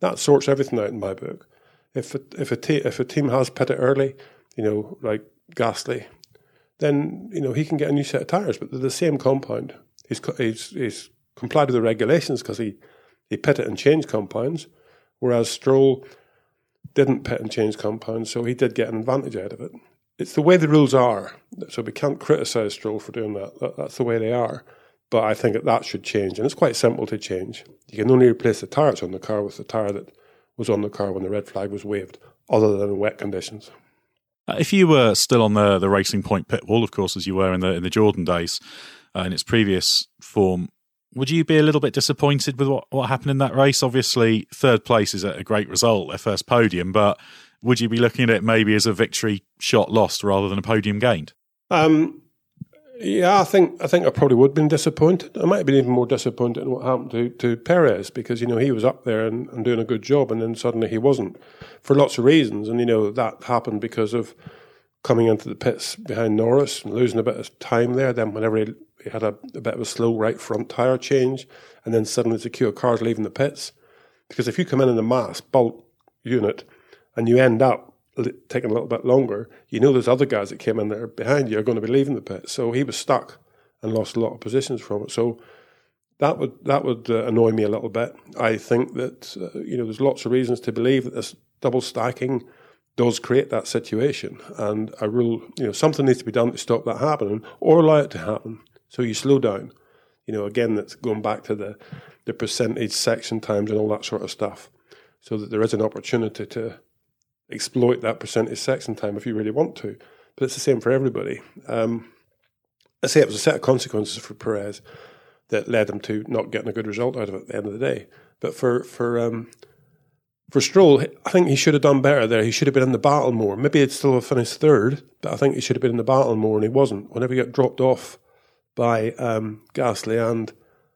That 0.00 0.18
sorts 0.18 0.48
everything 0.48 0.78
out 0.78 0.90
in 0.90 1.00
my 1.00 1.14
book. 1.14 1.48
If 1.94 2.14
a, 2.14 2.20
if 2.38 2.52
a, 2.52 2.86
if 2.86 3.00
a 3.00 3.04
team 3.04 3.28
has 3.30 3.50
pitted 3.50 3.76
early, 3.78 4.14
you 4.56 4.62
know, 4.62 4.98
like 5.02 5.22
Gasly, 5.54 6.06
then 6.78 7.30
you 7.32 7.40
know 7.40 7.52
he 7.52 7.64
can 7.64 7.76
get 7.76 7.90
a 7.90 7.92
new 7.92 8.04
set 8.04 8.22
of 8.22 8.26
tyres, 8.28 8.58
but 8.58 8.70
they're 8.70 8.80
the 8.80 8.90
same 8.90 9.18
compound. 9.18 9.74
He's, 10.08 10.20
he's, 10.36 10.70
he's 10.70 11.10
complied 11.34 11.68
with 11.68 11.74
the 11.74 11.82
regulations 11.82 12.42
because 12.42 12.58
he, 12.58 12.76
he 13.28 13.36
pitted 13.36 13.66
and 13.66 13.76
changed 13.76 14.08
compounds, 14.08 14.66
whereas 15.18 15.50
Stroll 15.50 16.06
didn't 16.94 17.24
pit 17.24 17.40
and 17.40 17.50
change 17.50 17.76
compounds, 17.76 18.30
so 18.30 18.44
he 18.44 18.54
did 18.54 18.74
get 18.74 18.88
an 18.88 18.98
advantage 18.98 19.36
out 19.36 19.52
of 19.52 19.60
it. 19.60 19.72
It's 20.18 20.32
the 20.32 20.42
way 20.42 20.56
the 20.56 20.68
rules 20.68 20.94
are, 20.94 21.36
so 21.68 21.82
we 21.82 21.92
can't 21.92 22.18
criticise 22.18 22.74
Stroll 22.74 22.98
for 22.98 23.12
doing 23.12 23.34
that. 23.34 23.60
that. 23.60 23.76
That's 23.76 23.96
the 23.96 24.04
way 24.04 24.18
they 24.18 24.32
are. 24.32 24.64
But 25.10 25.24
I 25.24 25.34
think 25.34 25.54
that 25.54 25.64
that 25.64 25.84
should 25.84 26.02
change, 26.02 26.38
and 26.38 26.44
it's 26.44 26.54
quite 26.54 26.76
simple 26.76 27.06
to 27.06 27.16
change. 27.16 27.64
You 27.90 28.02
can 28.02 28.10
only 28.10 28.26
replace 28.26 28.60
the 28.60 28.66
tyres 28.66 29.02
on 29.02 29.12
the 29.12 29.18
car 29.18 29.42
with 29.42 29.56
the 29.56 29.64
tyre 29.64 29.92
that 29.92 30.12
was 30.56 30.68
on 30.68 30.82
the 30.82 30.90
car 30.90 31.12
when 31.12 31.22
the 31.22 31.30
red 31.30 31.46
flag 31.46 31.70
was 31.70 31.84
waved, 31.84 32.18
other 32.50 32.76
than 32.76 32.90
in 32.90 32.98
wet 32.98 33.16
conditions. 33.16 33.70
Uh, 34.46 34.56
if 34.58 34.72
you 34.72 34.86
were 34.86 35.14
still 35.14 35.42
on 35.42 35.54
the 35.54 35.78
the 35.78 35.88
Racing 35.88 36.22
Point 36.22 36.48
pit 36.48 36.66
wall, 36.66 36.84
of 36.84 36.90
course, 36.90 37.16
as 37.16 37.26
you 37.26 37.34
were 37.34 37.52
in 37.54 37.60
the 37.60 37.74
in 37.74 37.82
the 37.82 37.90
Jordan 37.90 38.24
days, 38.24 38.60
uh, 39.14 39.22
in 39.22 39.32
its 39.32 39.42
previous 39.42 40.06
form. 40.20 40.68
Would 41.14 41.30
you 41.30 41.44
be 41.44 41.58
a 41.58 41.62
little 41.62 41.80
bit 41.80 41.94
disappointed 41.94 42.58
with 42.58 42.68
what, 42.68 42.84
what 42.90 43.08
happened 43.08 43.30
in 43.30 43.38
that 43.38 43.54
race? 43.54 43.82
Obviously, 43.82 44.46
third 44.52 44.84
place 44.84 45.14
is 45.14 45.24
a 45.24 45.42
great 45.42 45.68
result, 45.68 46.10
their 46.10 46.18
first 46.18 46.46
podium, 46.46 46.92
but 46.92 47.18
would 47.62 47.80
you 47.80 47.88
be 47.88 47.96
looking 47.96 48.24
at 48.24 48.30
it 48.30 48.44
maybe 48.44 48.74
as 48.74 48.86
a 48.86 48.92
victory 48.92 49.42
shot 49.58 49.90
lost 49.90 50.22
rather 50.22 50.48
than 50.48 50.58
a 50.58 50.62
podium 50.62 50.98
gained? 50.98 51.32
Um, 51.70 52.22
yeah, 53.00 53.40
I 53.40 53.44
think 53.44 53.82
I 53.82 53.86
think 53.86 54.06
I 54.06 54.10
probably 54.10 54.36
would 54.36 54.50
have 54.50 54.54
been 54.54 54.68
disappointed. 54.68 55.36
I 55.38 55.44
might 55.44 55.58
have 55.58 55.66
been 55.66 55.76
even 55.76 55.90
more 55.90 56.06
disappointed 56.06 56.62
in 56.62 56.70
what 56.70 56.84
happened 56.84 57.10
to, 57.12 57.28
to 57.30 57.56
Perez 57.56 58.10
because 58.10 58.40
you 58.40 58.46
know 58.46 58.56
he 58.56 58.72
was 58.72 58.84
up 58.84 59.04
there 59.04 59.26
and, 59.26 59.48
and 59.50 59.64
doing 59.64 59.78
a 59.78 59.84
good 59.84 60.02
job, 60.02 60.32
and 60.32 60.42
then 60.42 60.54
suddenly 60.54 60.88
he 60.88 60.98
wasn't 60.98 61.40
for 61.80 61.94
lots 61.94 62.18
of 62.18 62.24
reasons, 62.24 62.68
and 62.68 62.80
you 62.80 62.86
know 62.86 63.10
that 63.10 63.44
happened 63.44 63.80
because 63.80 64.14
of 64.14 64.34
coming 65.04 65.28
into 65.28 65.48
the 65.48 65.54
pits 65.54 65.94
behind 65.94 66.36
Norris 66.36 66.82
and 66.84 66.92
losing 66.92 67.20
a 67.20 67.22
bit 67.22 67.36
of 67.36 67.56
time 67.60 67.94
there. 67.94 68.12
Then 68.12 68.32
whenever 68.32 68.56
he 68.56 68.74
he 69.02 69.10
had 69.10 69.22
a, 69.22 69.36
a, 69.54 69.60
bit 69.60 69.74
of 69.74 69.80
a 69.80 69.84
slow 69.84 70.16
right 70.16 70.40
front 70.40 70.68
tyre 70.68 70.98
change, 70.98 71.46
and 71.84 71.94
then 71.94 72.04
suddenly 72.04 72.38
secure 72.38 72.72
cars 72.72 73.00
leaving 73.00 73.24
the 73.24 73.30
pits. 73.30 73.72
Because 74.28 74.48
if 74.48 74.58
you 74.58 74.64
come 74.64 74.80
in 74.80 74.88
in 74.88 74.96
the 74.96 75.02
mass 75.02 75.40
bolt 75.40 75.84
unit 76.22 76.68
and 77.16 77.28
you 77.28 77.38
end 77.38 77.62
up 77.62 77.87
taking 78.48 78.70
a 78.70 78.74
little 78.74 78.88
bit 78.88 79.04
longer, 79.04 79.48
you 79.68 79.80
know 79.80 79.92
there's 79.92 80.08
other 80.08 80.26
guys 80.26 80.50
that 80.50 80.58
came 80.58 80.78
in 80.78 80.88
there 80.88 81.06
behind 81.06 81.50
you 81.50 81.58
are 81.58 81.62
going 81.62 81.80
to 81.80 81.86
be 81.86 81.92
leaving 81.92 82.14
the 82.14 82.20
pit. 82.20 82.48
So 82.48 82.72
he 82.72 82.84
was 82.84 82.96
stuck 82.96 83.38
and 83.82 83.92
lost 83.92 84.16
a 84.16 84.20
lot 84.20 84.32
of 84.32 84.40
positions 84.40 84.80
from 84.80 85.02
it. 85.02 85.10
So 85.10 85.38
that 86.18 86.38
would 86.38 86.64
that 86.64 86.84
would 86.84 87.10
uh, 87.10 87.24
annoy 87.26 87.52
me 87.52 87.62
a 87.62 87.68
little 87.68 87.88
bit. 87.88 88.14
I 88.38 88.56
think 88.56 88.94
that 88.94 89.36
uh, 89.36 89.58
you 89.60 89.76
know 89.76 89.84
there's 89.84 90.00
lots 90.00 90.26
of 90.26 90.32
reasons 90.32 90.60
to 90.60 90.72
believe 90.72 91.04
that 91.04 91.14
this 91.14 91.36
double 91.60 91.80
stacking 91.80 92.44
does 92.96 93.20
create 93.20 93.50
that 93.50 93.68
situation, 93.68 94.40
and 94.56 94.92
a 95.00 95.08
rule 95.08 95.42
you 95.56 95.66
know 95.66 95.72
something 95.72 96.06
needs 96.06 96.18
to 96.18 96.24
be 96.24 96.32
done 96.32 96.52
to 96.52 96.58
stop 96.58 96.84
that 96.84 96.98
happening 96.98 97.42
or 97.60 97.80
allow 97.80 97.98
it 97.98 98.10
to 98.10 98.18
happen. 98.18 98.60
So 98.88 99.02
you 99.02 99.14
slow 99.14 99.38
down. 99.38 99.72
You 100.26 100.34
know, 100.34 100.44
again, 100.44 100.74
that's 100.74 100.94
going 100.94 101.22
back 101.22 101.42
to 101.44 101.54
the, 101.54 101.78
the 102.26 102.34
percentage 102.34 102.92
section 102.92 103.40
times 103.40 103.70
and 103.70 103.80
all 103.80 103.88
that 103.88 104.04
sort 104.04 104.20
of 104.20 104.30
stuff. 104.30 104.70
So 105.22 105.38
that 105.38 105.50
there 105.50 105.62
is 105.62 105.72
an 105.72 105.80
opportunity 105.80 106.44
to 106.44 106.80
exploit 107.50 108.00
that 108.00 108.20
percentage 108.20 108.58
section 108.58 108.94
time 108.94 109.16
if 109.16 109.26
you 109.26 109.34
really 109.34 109.50
want 109.50 109.76
to. 109.76 109.96
But 110.36 110.44
it's 110.44 110.54
the 110.54 110.60
same 110.60 110.80
for 110.80 110.90
everybody. 110.90 111.40
Um, 111.66 112.12
I 113.02 113.06
say 113.06 113.20
it 113.20 113.26
was 113.26 113.34
a 113.34 113.40
set 113.40 113.56
of 113.56 113.60
consequences 113.60 114.18
for 114.18 114.34
Perez 114.34 114.80
that 115.48 115.68
led 115.68 115.88
him 115.88 116.00
to 116.00 116.24
not 116.28 116.50
getting 116.50 116.68
a 116.68 116.72
good 116.72 116.86
result 116.86 117.16
out 117.16 117.28
of 117.28 117.34
it 117.34 117.42
at 117.42 117.48
the 117.48 117.56
end 117.56 117.66
of 117.66 117.72
the 117.72 117.78
day. 117.78 118.06
But 118.40 118.54
for 118.54 118.84
for 118.84 119.18
um, 119.18 119.50
for 120.50 120.60
Stroll, 120.60 121.00
I 121.26 121.30
think 121.30 121.48
he 121.48 121.56
should 121.56 121.74
have 121.74 121.82
done 121.82 122.02
better 122.02 122.26
there. 122.26 122.42
He 122.42 122.50
should 122.50 122.66
have 122.66 122.74
been 122.74 122.82
in 122.82 122.92
the 122.92 122.98
battle 122.98 123.32
more. 123.32 123.56
Maybe 123.56 123.80
he'd 123.80 123.92
still 123.92 124.14
have 124.14 124.26
finished 124.26 124.60
third, 124.60 125.02
but 125.20 125.32
I 125.32 125.36
think 125.36 125.54
he 125.54 125.60
should 125.60 125.76
have 125.76 125.82
been 125.82 125.90
in 125.90 125.96
the 125.96 126.04
battle 126.04 126.36
more, 126.36 126.56
and 126.56 126.64
he 126.64 126.68
wasn't. 126.68 127.10
Whenever 127.10 127.34
he 127.34 127.42
got 127.42 127.52
dropped 127.52 127.80
off 127.80 128.18
by 128.74 129.10
um, 129.12 129.62
Gasly 129.74 130.18
and 130.18 130.52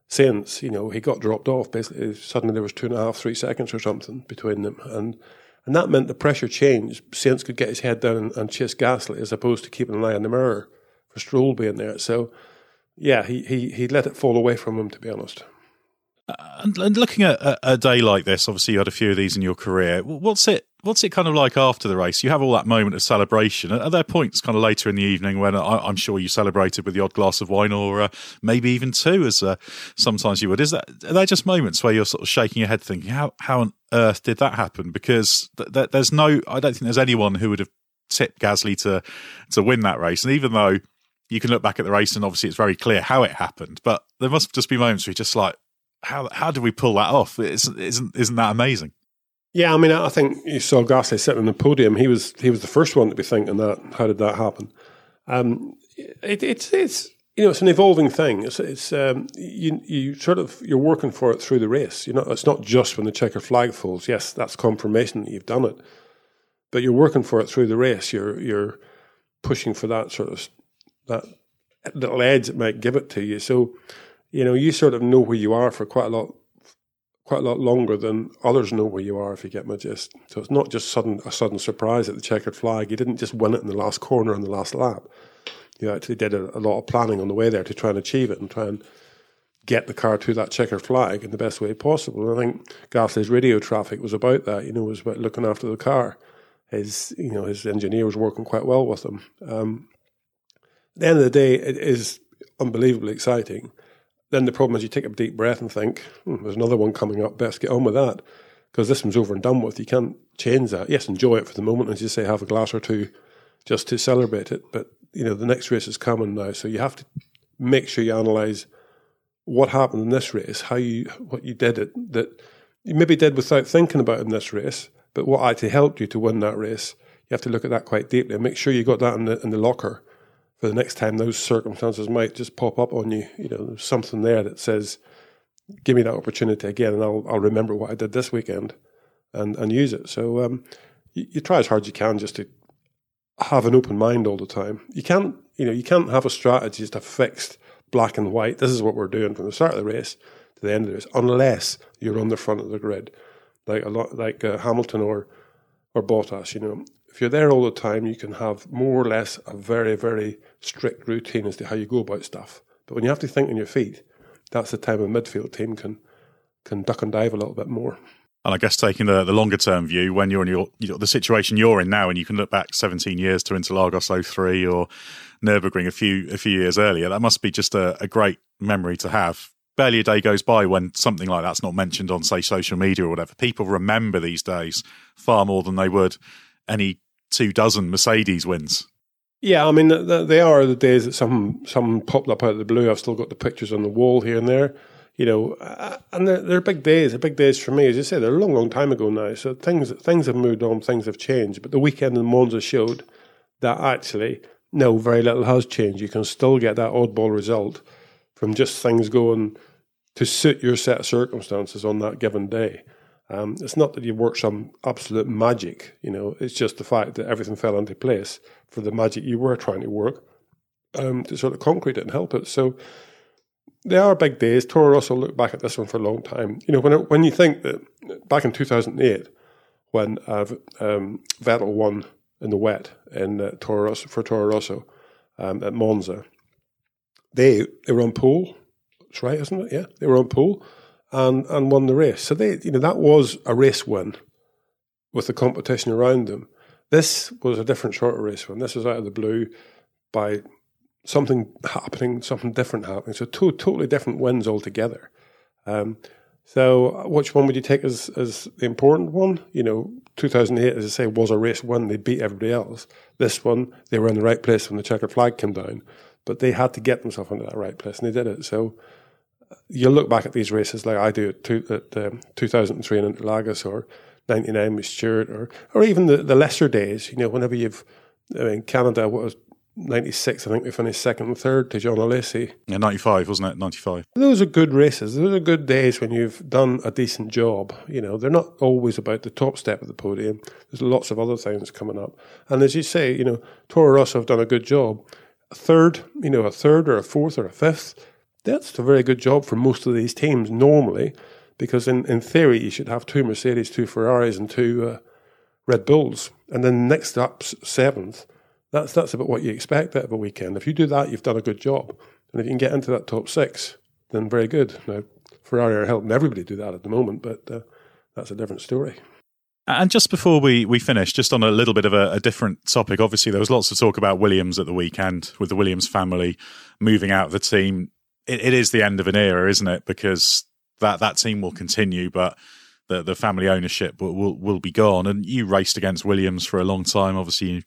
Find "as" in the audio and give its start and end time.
9.19-9.33, 29.25-29.45, 111.91-112.01, 141.59-141.67, 141.83-141.87, 161.47-161.57, 197.87-197.97, 257.85-258.09, 258.11-258.49, 260.77-260.85, 292.63-292.75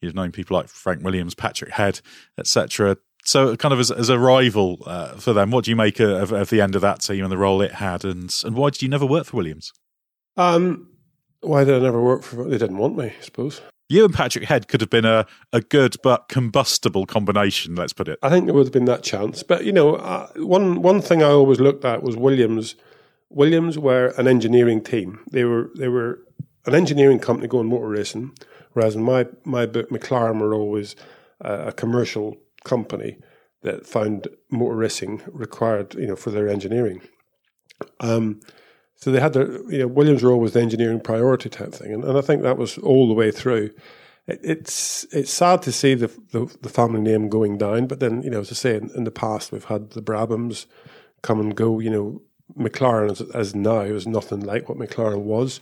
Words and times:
you've 0.00 0.14
known 0.14 0.32
people 0.32 0.56
like 0.56 0.68
Frank 0.68 1.02
Williams, 1.02 1.34
Patrick 1.34 1.72
Head, 1.72 2.00
etc. 2.38 2.96
So, 3.24 3.56
kind 3.56 3.74
of 3.74 3.80
as, 3.80 3.90
as 3.90 4.08
a 4.08 4.18
rival 4.18 4.82
uh, 4.86 5.14
for 5.16 5.32
them, 5.32 5.50
what 5.50 5.64
do 5.64 5.70
you 5.70 5.76
make 5.76 6.00
of, 6.00 6.32
of, 6.32 6.50
the 6.50 6.60
end 6.60 6.74
of 6.74 6.82
that 6.82 7.00
team 7.00 7.24
and 7.24 7.32
the 7.32 7.36
role 7.38 7.60
it 7.60 7.72
had, 7.72 8.04
and 8.04 8.34
and 8.44 8.56
why 8.56 8.70
did 8.70 8.80
you 8.80 8.88
never 8.88 9.04
work 9.04 9.26
for 9.26 9.36
Williams? 9.36 9.72
Um, 10.36 10.88
why 11.40 11.64
did 11.64 11.74
I 11.74 11.78
never 11.80 12.00
work 12.00 12.22
for? 12.22 12.44
They 12.44 12.58
didn't 12.58 12.78
want 12.78 12.96
me, 12.96 13.12
I 13.18 13.22
suppose. 13.22 13.60
You 13.88 14.04
and 14.04 14.12
Patrick 14.12 14.44
Head 14.44 14.68
could 14.68 14.82
have 14.82 14.90
been 14.90 15.06
a, 15.06 15.26
a 15.50 15.62
good 15.62 15.96
but 16.02 16.28
combustible 16.28 17.06
combination, 17.06 17.74
let's 17.74 17.94
put 17.94 18.06
it. 18.06 18.18
I 18.22 18.28
think 18.28 18.44
there 18.44 18.54
would 18.54 18.66
have 18.66 18.72
been 18.72 18.84
that 18.84 19.02
chance. 19.02 19.42
But, 19.42 19.64
you 19.64 19.72
know, 19.72 19.94
uh, 19.96 20.28
one, 20.36 20.82
one 20.82 21.00
thing 21.00 21.22
I 21.22 21.30
always 21.30 21.58
looked 21.58 21.86
at 21.86 22.02
was 22.02 22.14
Williams. 22.14 22.74
Williams 23.30 23.78
were 23.78 24.12
an 24.18 24.28
engineering 24.28 24.82
team. 24.82 25.20
They 25.32 25.44
were 25.44 25.70
they 25.74 25.88
were 25.88 26.20
an 26.66 26.74
engineering 26.74 27.18
company 27.18 27.48
going 27.48 27.68
motor 27.68 27.88
racing, 27.88 28.32
whereas 28.72 28.94
in 28.94 29.02
my, 29.02 29.26
my 29.44 29.64
book, 29.64 29.88
McLaren 29.88 30.38
were 30.38 30.52
always 30.52 30.94
a, 31.40 31.68
a 31.68 31.72
commercial 31.72 32.36
company 32.64 33.16
that 33.62 33.86
found 33.86 34.28
motor 34.50 34.76
racing 34.76 35.22
required, 35.28 35.94
you 35.94 36.06
know, 36.06 36.16
for 36.16 36.30
their 36.30 36.48
engineering. 36.48 37.00
Um, 38.00 38.40
so 38.98 39.12
they 39.12 39.20
had 39.20 39.32
their, 39.32 39.62
you 39.70 39.78
know, 39.78 39.86
Williams 39.86 40.24
role 40.24 40.40
was 40.40 40.54
the 40.54 40.60
engineering 40.60 41.00
priority 41.00 41.48
type 41.48 41.72
thing, 41.72 41.92
and, 41.92 42.04
and 42.04 42.18
I 42.18 42.20
think 42.20 42.42
that 42.42 42.58
was 42.58 42.78
all 42.78 43.06
the 43.06 43.14
way 43.14 43.30
through. 43.30 43.70
It, 44.26 44.40
it's 44.42 45.06
it's 45.12 45.30
sad 45.30 45.62
to 45.62 45.72
see 45.72 45.94
the, 45.94 46.08
the, 46.32 46.52
the 46.62 46.68
family 46.68 47.00
name 47.00 47.28
going 47.28 47.58
down, 47.58 47.86
but 47.86 48.00
then 48.00 48.22
you 48.24 48.30
know, 48.30 48.40
as 48.40 48.50
I 48.50 48.54
say, 48.54 48.76
in, 48.76 48.90
in, 48.96 49.04
the 49.04 49.12
past 49.12 49.52
we've 49.52 49.64
had 49.64 49.90
the 49.90 50.02
Brabhams 50.02 50.66
come 51.22 51.38
and 51.38 51.54
go. 51.54 51.78
You 51.78 51.90
know, 51.90 52.22
McLaren 52.58 53.12
as, 53.12 53.20
as 53.30 53.54
now 53.54 53.82
is 53.82 54.08
nothing 54.08 54.40
like 54.40 54.68
what 54.68 54.78
McLaren 54.78 55.22
was, 55.22 55.60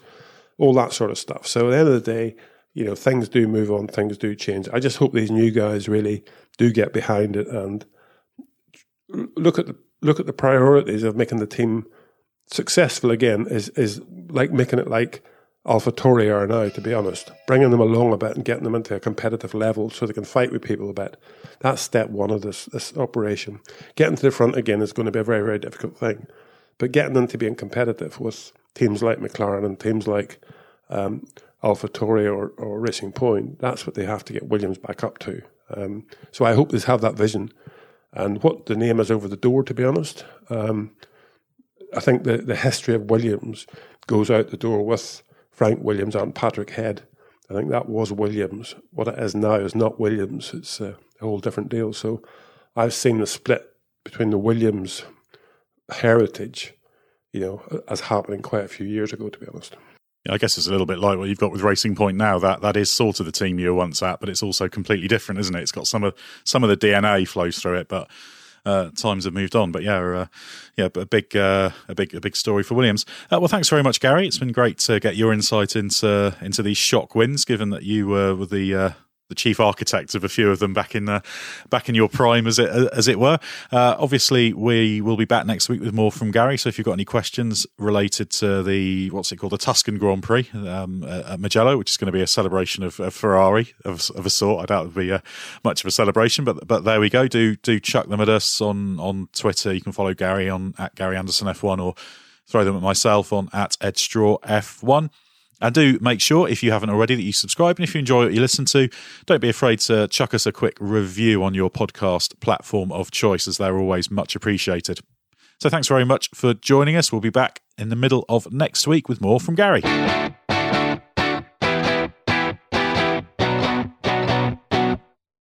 all 0.57 0.73
that 0.73 0.95
sort 0.95 1.11
of 1.11 1.19
stuff. 1.19 1.47
So 1.47 1.67
at 1.67 1.71
the 1.73 1.77
end 1.77 1.89
of 1.89 1.95
the 1.95 2.13
day, 2.13 2.37
you 2.73 2.87
know, 2.87 2.95
things 2.95 3.29
do 3.29 3.47
move 3.47 3.71
on, 3.71 3.87
things 3.87 4.17
do 4.17 4.35
change. 4.35 4.67
I 4.73 4.81
just 4.81 4.97
hope 4.97 5.13
these 5.13 5.31
new 5.31 5.51
guys 5.51 5.91
really 5.91 6.25
do 6.57 6.73
get 6.73 6.95
behind 6.95 7.37
it 7.37 7.49
and 7.49 7.85
look 9.37 9.59
at 9.59 9.67
the 9.67 9.77
look 10.01 10.21
at 10.21 10.27
the 10.27 10.33
priorities 10.33 11.03
of 11.03 11.17
making 11.17 11.39
the 11.39 11.47
team 11.47 11.85
successful 12.47 13.11
again 13.11 13.47
is 13.49 13.69
is 13.71 14.01
like 14.29 14.53
making 14.53 14.79
it 14.79 14.89
like 14.89 15.23
Alpha 15.67 15.91
AlphaTauri 15.91 16.33
are 16.33 16.47
now, 16.47 16.69
to 16.69 16.81
be 16.81 16.95
honest. 16.95 17.33
Bringing 17.47 17.71
them 17.71 17.81
along 17.81 18.13
a 18.13 18.17
bit 18.17 18.37
and 18.37 18.45
getting 18.45 18.63
them 18.63 18.77
into 18.77 18.95
a 18.95 19.01
competitive 19.01 19.53
level 19.53 19.91
so 19.91 20.07
they 20.07 20.13
can 20.13 20.25
fight 20.25 20.53
with 20.53 20.63
people 20.63 20.89
a 20.89 20.93
bit. 20.93 21.17
That's 21.59 21.83
step 21.83 22.11
one 22.11 22.31
of 22.31 22.43
this 22.43 22.67
this 22.67 22.97
operation. 22.97 23.61
Getting 23.97 24.17
to 24.17 24.23
the 24.23 24.31
front 24.31 24.57
again 24.57 24.81
is 24.81 24.93
going 24.93 25.07
to 25.07 25.13
be 25.13 25.19
a 25.19 25.25
very, 25.25 25.45
very 25.45 25.59
difficult 25.59 25.99
thing. 25.99 26.27
But 26.79 26.93
getting 26.93 27.15
them 27.15 27.27
to 27.29 27.39
being 27.39 27.57
competitive 27.57 28.21
with 28.21 28.53
teams 28.75 29.03
like 29.03 29.19
McLaren 29.19 29.65
and 29.65 29.81
teams 29.81 30.07
like 30.07 30.41
um, 30.89 31.27
AlphaTauri 31.65 32.27
or, 32.27 32.49
or 32.59 32.79
Racing 32.79 33.13
Point, 33.13 33.59
that's 33.59 33.87
what 33.87 33.95
they 33.95 34.05
have 34.05 34.25
to 34.27 34.33
get 34.33 34.49
Williams 34.49 34.79
back 34.79 35.03
up 35.03 35.19
to. 35.21 35.43
Um, 35.75 36.05
so 36.31 36.45
I 36.45 36.55
hope 36.55 36.71
they 36.71 36.79
have 36.81 37.01
that 37.01 37.15
vision. 37.15 37.51
And 38.13 38.43
what 38.43 38.67
the 38.67 38.77
name 38.77 39.01
is 39.01 39.11
over 39.11 39.27
the 39.27 39.37
door, 39.37 39.65
to 39.65 39.75
be 39.75 39.85
honest. 39.85 40.25
Um, 40.49 40.93
I 41.97 42.01
think 42.01 42.25
the, 42.25 42.37
the 42.37 42.57
history 42.57 42.95
of 42.95 43.11
Williams 43.11 43.67
goes 44.07 44.31
out 44.31 44.49
the 44.51 44.57
door 44.57 44.85
with 44.85 45.23
Frank 45.51 45.83
Williams 45.83 46.15
and 46.15 46.35
Patrick 46.35 46.71
Head. 46.71 47.03
I 47.51 47.55
think 47.55 47.71
that 47.71 47.89
was 47.89 48.13
Williams. 48.13 48.75
What 48.91 49.09
it 49.09 49.19
is 49.19 49.35
now 49.35 49.55
is 49.55 49.75
not 49.75 49.99
Williams. 49.99 50.53
It's 50.53 50.81
a, 50.81 50.97
whole 51.21 51.39
different 51.39 51.71
deal. 51.71 51.95
So 51.95 52.23
I've 52.77 52.93
seen 52.93 53.21
the 53.21 53.27
split 53.27 53.65
between 54.05 54.29
the 54.29 54.37
Williams 54.37 55.05
heritage, 55.91 56.75
you 57.33 57.41
know, 57.41 57.83
as 57.89 58.01
happening 58.01 58.43
quite 58.43 58.65
a 58.65 58.69
few 58.69 58.87
years 58.87 59.15
ago, 59.15 59.31
to 59.31 59.39
be 59.39 59.47
honest. 59.47 59.77
I 60.29 60.37
guess 60.37 60.59
it's 60.59 60.67
a 60.67 60.71
little 60.71 60.85
bit 60.85 60.99
like 60.99 61.17
what 61.17 61.29
you've 61.29 61.39
got 61.39 61.53
with 61.53 61.63
Racing 61.63 61.95
Point 61.95 62.19
now. 62.19 62.39
That 62.39 62.61
that 62.61 62.77
is 62.77 62.91
sort 62.91 63.21
of 63.21 63.25
the 63.27 63.33
team 63.33 63.59
you 63.59 63.69
were 63.69 63.75
once 63.75 64.03
at, 64.03 64.21
but 64.21 64.29
it's 64.29 64.43
also 64.43 64.69
completely 64.69 65.09
different, 65.09 65.41
isn't 65.41 65.55
it? 65.55 65.63
It's 65.63 65.73
got 65.73 65.87
some 65.87 66.05
of 66.05 66.15
some 66.45 66.63
of 66.63 66.69
the 66.69 66.77
DNA 66.77 67.27
flows 67.27 67.59
through 67.59 67.77
it, 67.77 67.89
but 67.89 68.11
uh, 68.67 68.91
times 68.91 69.25
have 69.25 69.33
moved 69.33 69.57
on. 69.57 69.73
But 69.73 69.83
yeah, 69.83 69.99
uh, 69.99 70.27
yeah, 70.77 70.89
a 70.95 71.07
big, 71.07 71.35
uh, 71.35 71.71
a 71.89 71.95
big, 71.95 72.15
a 72.15 72.21
big 72.21 72.37
story 72.37 72.63
for 72.63 72.75
Williams. 72.75 73.07
Uh, 73.31 73.39
well, 73.39 73.49
thanks 73.49 73.71
very 73.71 73.83
much, 73.83 74.01
Gary. 74.01 74.27
It's 74.27 74.39
been 74.39 74.53
great 74.53 74.79
to 74.81 75.01
get 75.01 75.17
your 75.17 75.33
insight 75.33 75.75
into 75.75 76.37
into 76.43 76.63
these 76.63 76.77
shock 76.77 77.15
wins, 77.15 77.45
given 77.45 77.71
that 77.71 77.85
you 77.85 78.09
were 78.09 78.35
the 78.45 78.75
uh, 78.75 78.91
the 79.29 79.35
chief 79.35 79.61
architect 79.61 80.15
of 80.15 80.25
a 80.25 80.29
few 80.29 80.51
of 80.51 80.59
them 80.59 80.73
back 80.73 80.95
in 80.95 81.09
uh, 81.09 81.21
back 81.71 81.89
in 81.89 81.95
your 81.95 82.09
prime, 82.09 82.47
as 82.47 82.59
it 82.59 82.69
as 82.93 83.09
it 83.09 83.19
were. 83.19 83.39
Uh, 83.73 83.97
obviously, 83.99 84.53
we 84.53 85.01
will 85.01 85.17
be 85.17 85.25
back 85.25 85.47
next 85.47 85.69
week 85.69 85.81
with 85.81 85.93
more 85.93 86.13
from 86.13 86.31
Gary. 86.31 86.57
So 86.57 86.69
if 86.69 86.79
you've 86.79 86.85
got 86.85 86.93
any 86.93 87.05
questions 87.05 87.67
related 87.79 88.31
to 88.33 88.63
the 88.63 89.11
what's 89.11 89.33
it 89.33 89.37
called, 89.37 89.53
the 89.53 89.59
Tuscan 89.59 89.99
Grand 89.99 90.23
Prix 90.23 90.49
um, 90.55 91.03
at 91.05 91.41
Mugello, 91.41 91.77
which 91.77 91.91
is 91.91 91.97
going 91.97 92.07
to 92.07 92.13
be 92.13 92.23
a 92.23 92.27
celebration 92.27 92.83
of, 92.83 93.01
of 93.01 93.15
Ferrari 93.15 93.75
of, 93.85 94.11
of, 94.15 94.27
a 94.27 94.31
sort, 94.31 94.63
I 94.63 94.67
doubt 94.67 94.87
it'll 94.87 95.01
be 95.01 95.13
uh, 95.13 95.21
much 95.65 95.83
of 95.83 95.89
a 95.89 95.91
celebration, 95.91 96.45
but 96.45 96.67
but 96.67 96.85
there 96.85 97.01
we 97.01 97.11
go. 97.11 97.27
Do 97.29 97.57
do 97.57 97.81
chuck 97.81 98.09
them 98.09 98.21
at 98.21 98.29
us 98.29 98.61
on 98.61 98.99
on 99.01 99.29
Twitter. 99.33 99.73
You 99.73 99.81
can 99.81 99.93
follow 99.93 100.15
Gary 100.15 100.49
on 100.49 100.75
at 100.79 100.95
Gary 100.95 101.17
Anderson 101.17 101.49
F1 101.49 101.83
or 101.83 101.95
throw 102.47 102.65
them 102.65 102.77
at 102.77 102.83
myself 102.83 103.33
on 103.33 103.49
at 103.53 103.77
Ed 103.81 103.97
Straw 103.97 104.39
F1. 104.39 105.11
And 105.61 105.75
do 105.75 105.99
make 106.01 106.21
sure, 106.21 106.49
if 106.49 106.63
you 106.63 106.71
haven't 106.71 106.91
already, 106.91 107.15
that 107.15 107.23
you 107.23 107.33
subscribe. 107.33 107.79
And 107.79 107.85
if 107.85 107.95
you 107.95 107.99
enjoy 107.99 108.25
what 108.25 108.35
you 108.35 108.41
listen 108.41 108.65
to, 108.67 108.89
don't 109.25 109.41
be 109.41 109.49
afraid 109.49 109.81
to 109.81 110.07
chuck 110.09 110.35
us 110.35 110.47
a 110.47 110.53
quick 110.53 110.77
review 110.81 111.43
on 111.43 111.55
your 111.55 111.71
podcast 111.71 112.39
platform 112.41 112.93
of 112.93 113.11
choice, 113.11 113.49
as 113.49 113.57
they're 113.59 113.79
always 113.79 114.11
much 114.11 114.37
appreciated. 114.37 115.01
So 115.61 115.71
thanks 115.71 115.89
very 115.89 116.05
much 116.05 116.29
for 116.35 116.53
joining 116.53 116.97
us. 116.97 117.11
We'll 117.11 117.23
be 117.23 117.31
back 117.31 117.63
in 117.79 117.89
the 117.89 117.97
middle 117.97 118.27
of 118.29 118.53
next 118.53 118.87
week 118.87 119.09
with 119.09 119.21
more 119.23 119.41
from 119.41 119.55
Gary. 119.55 119.83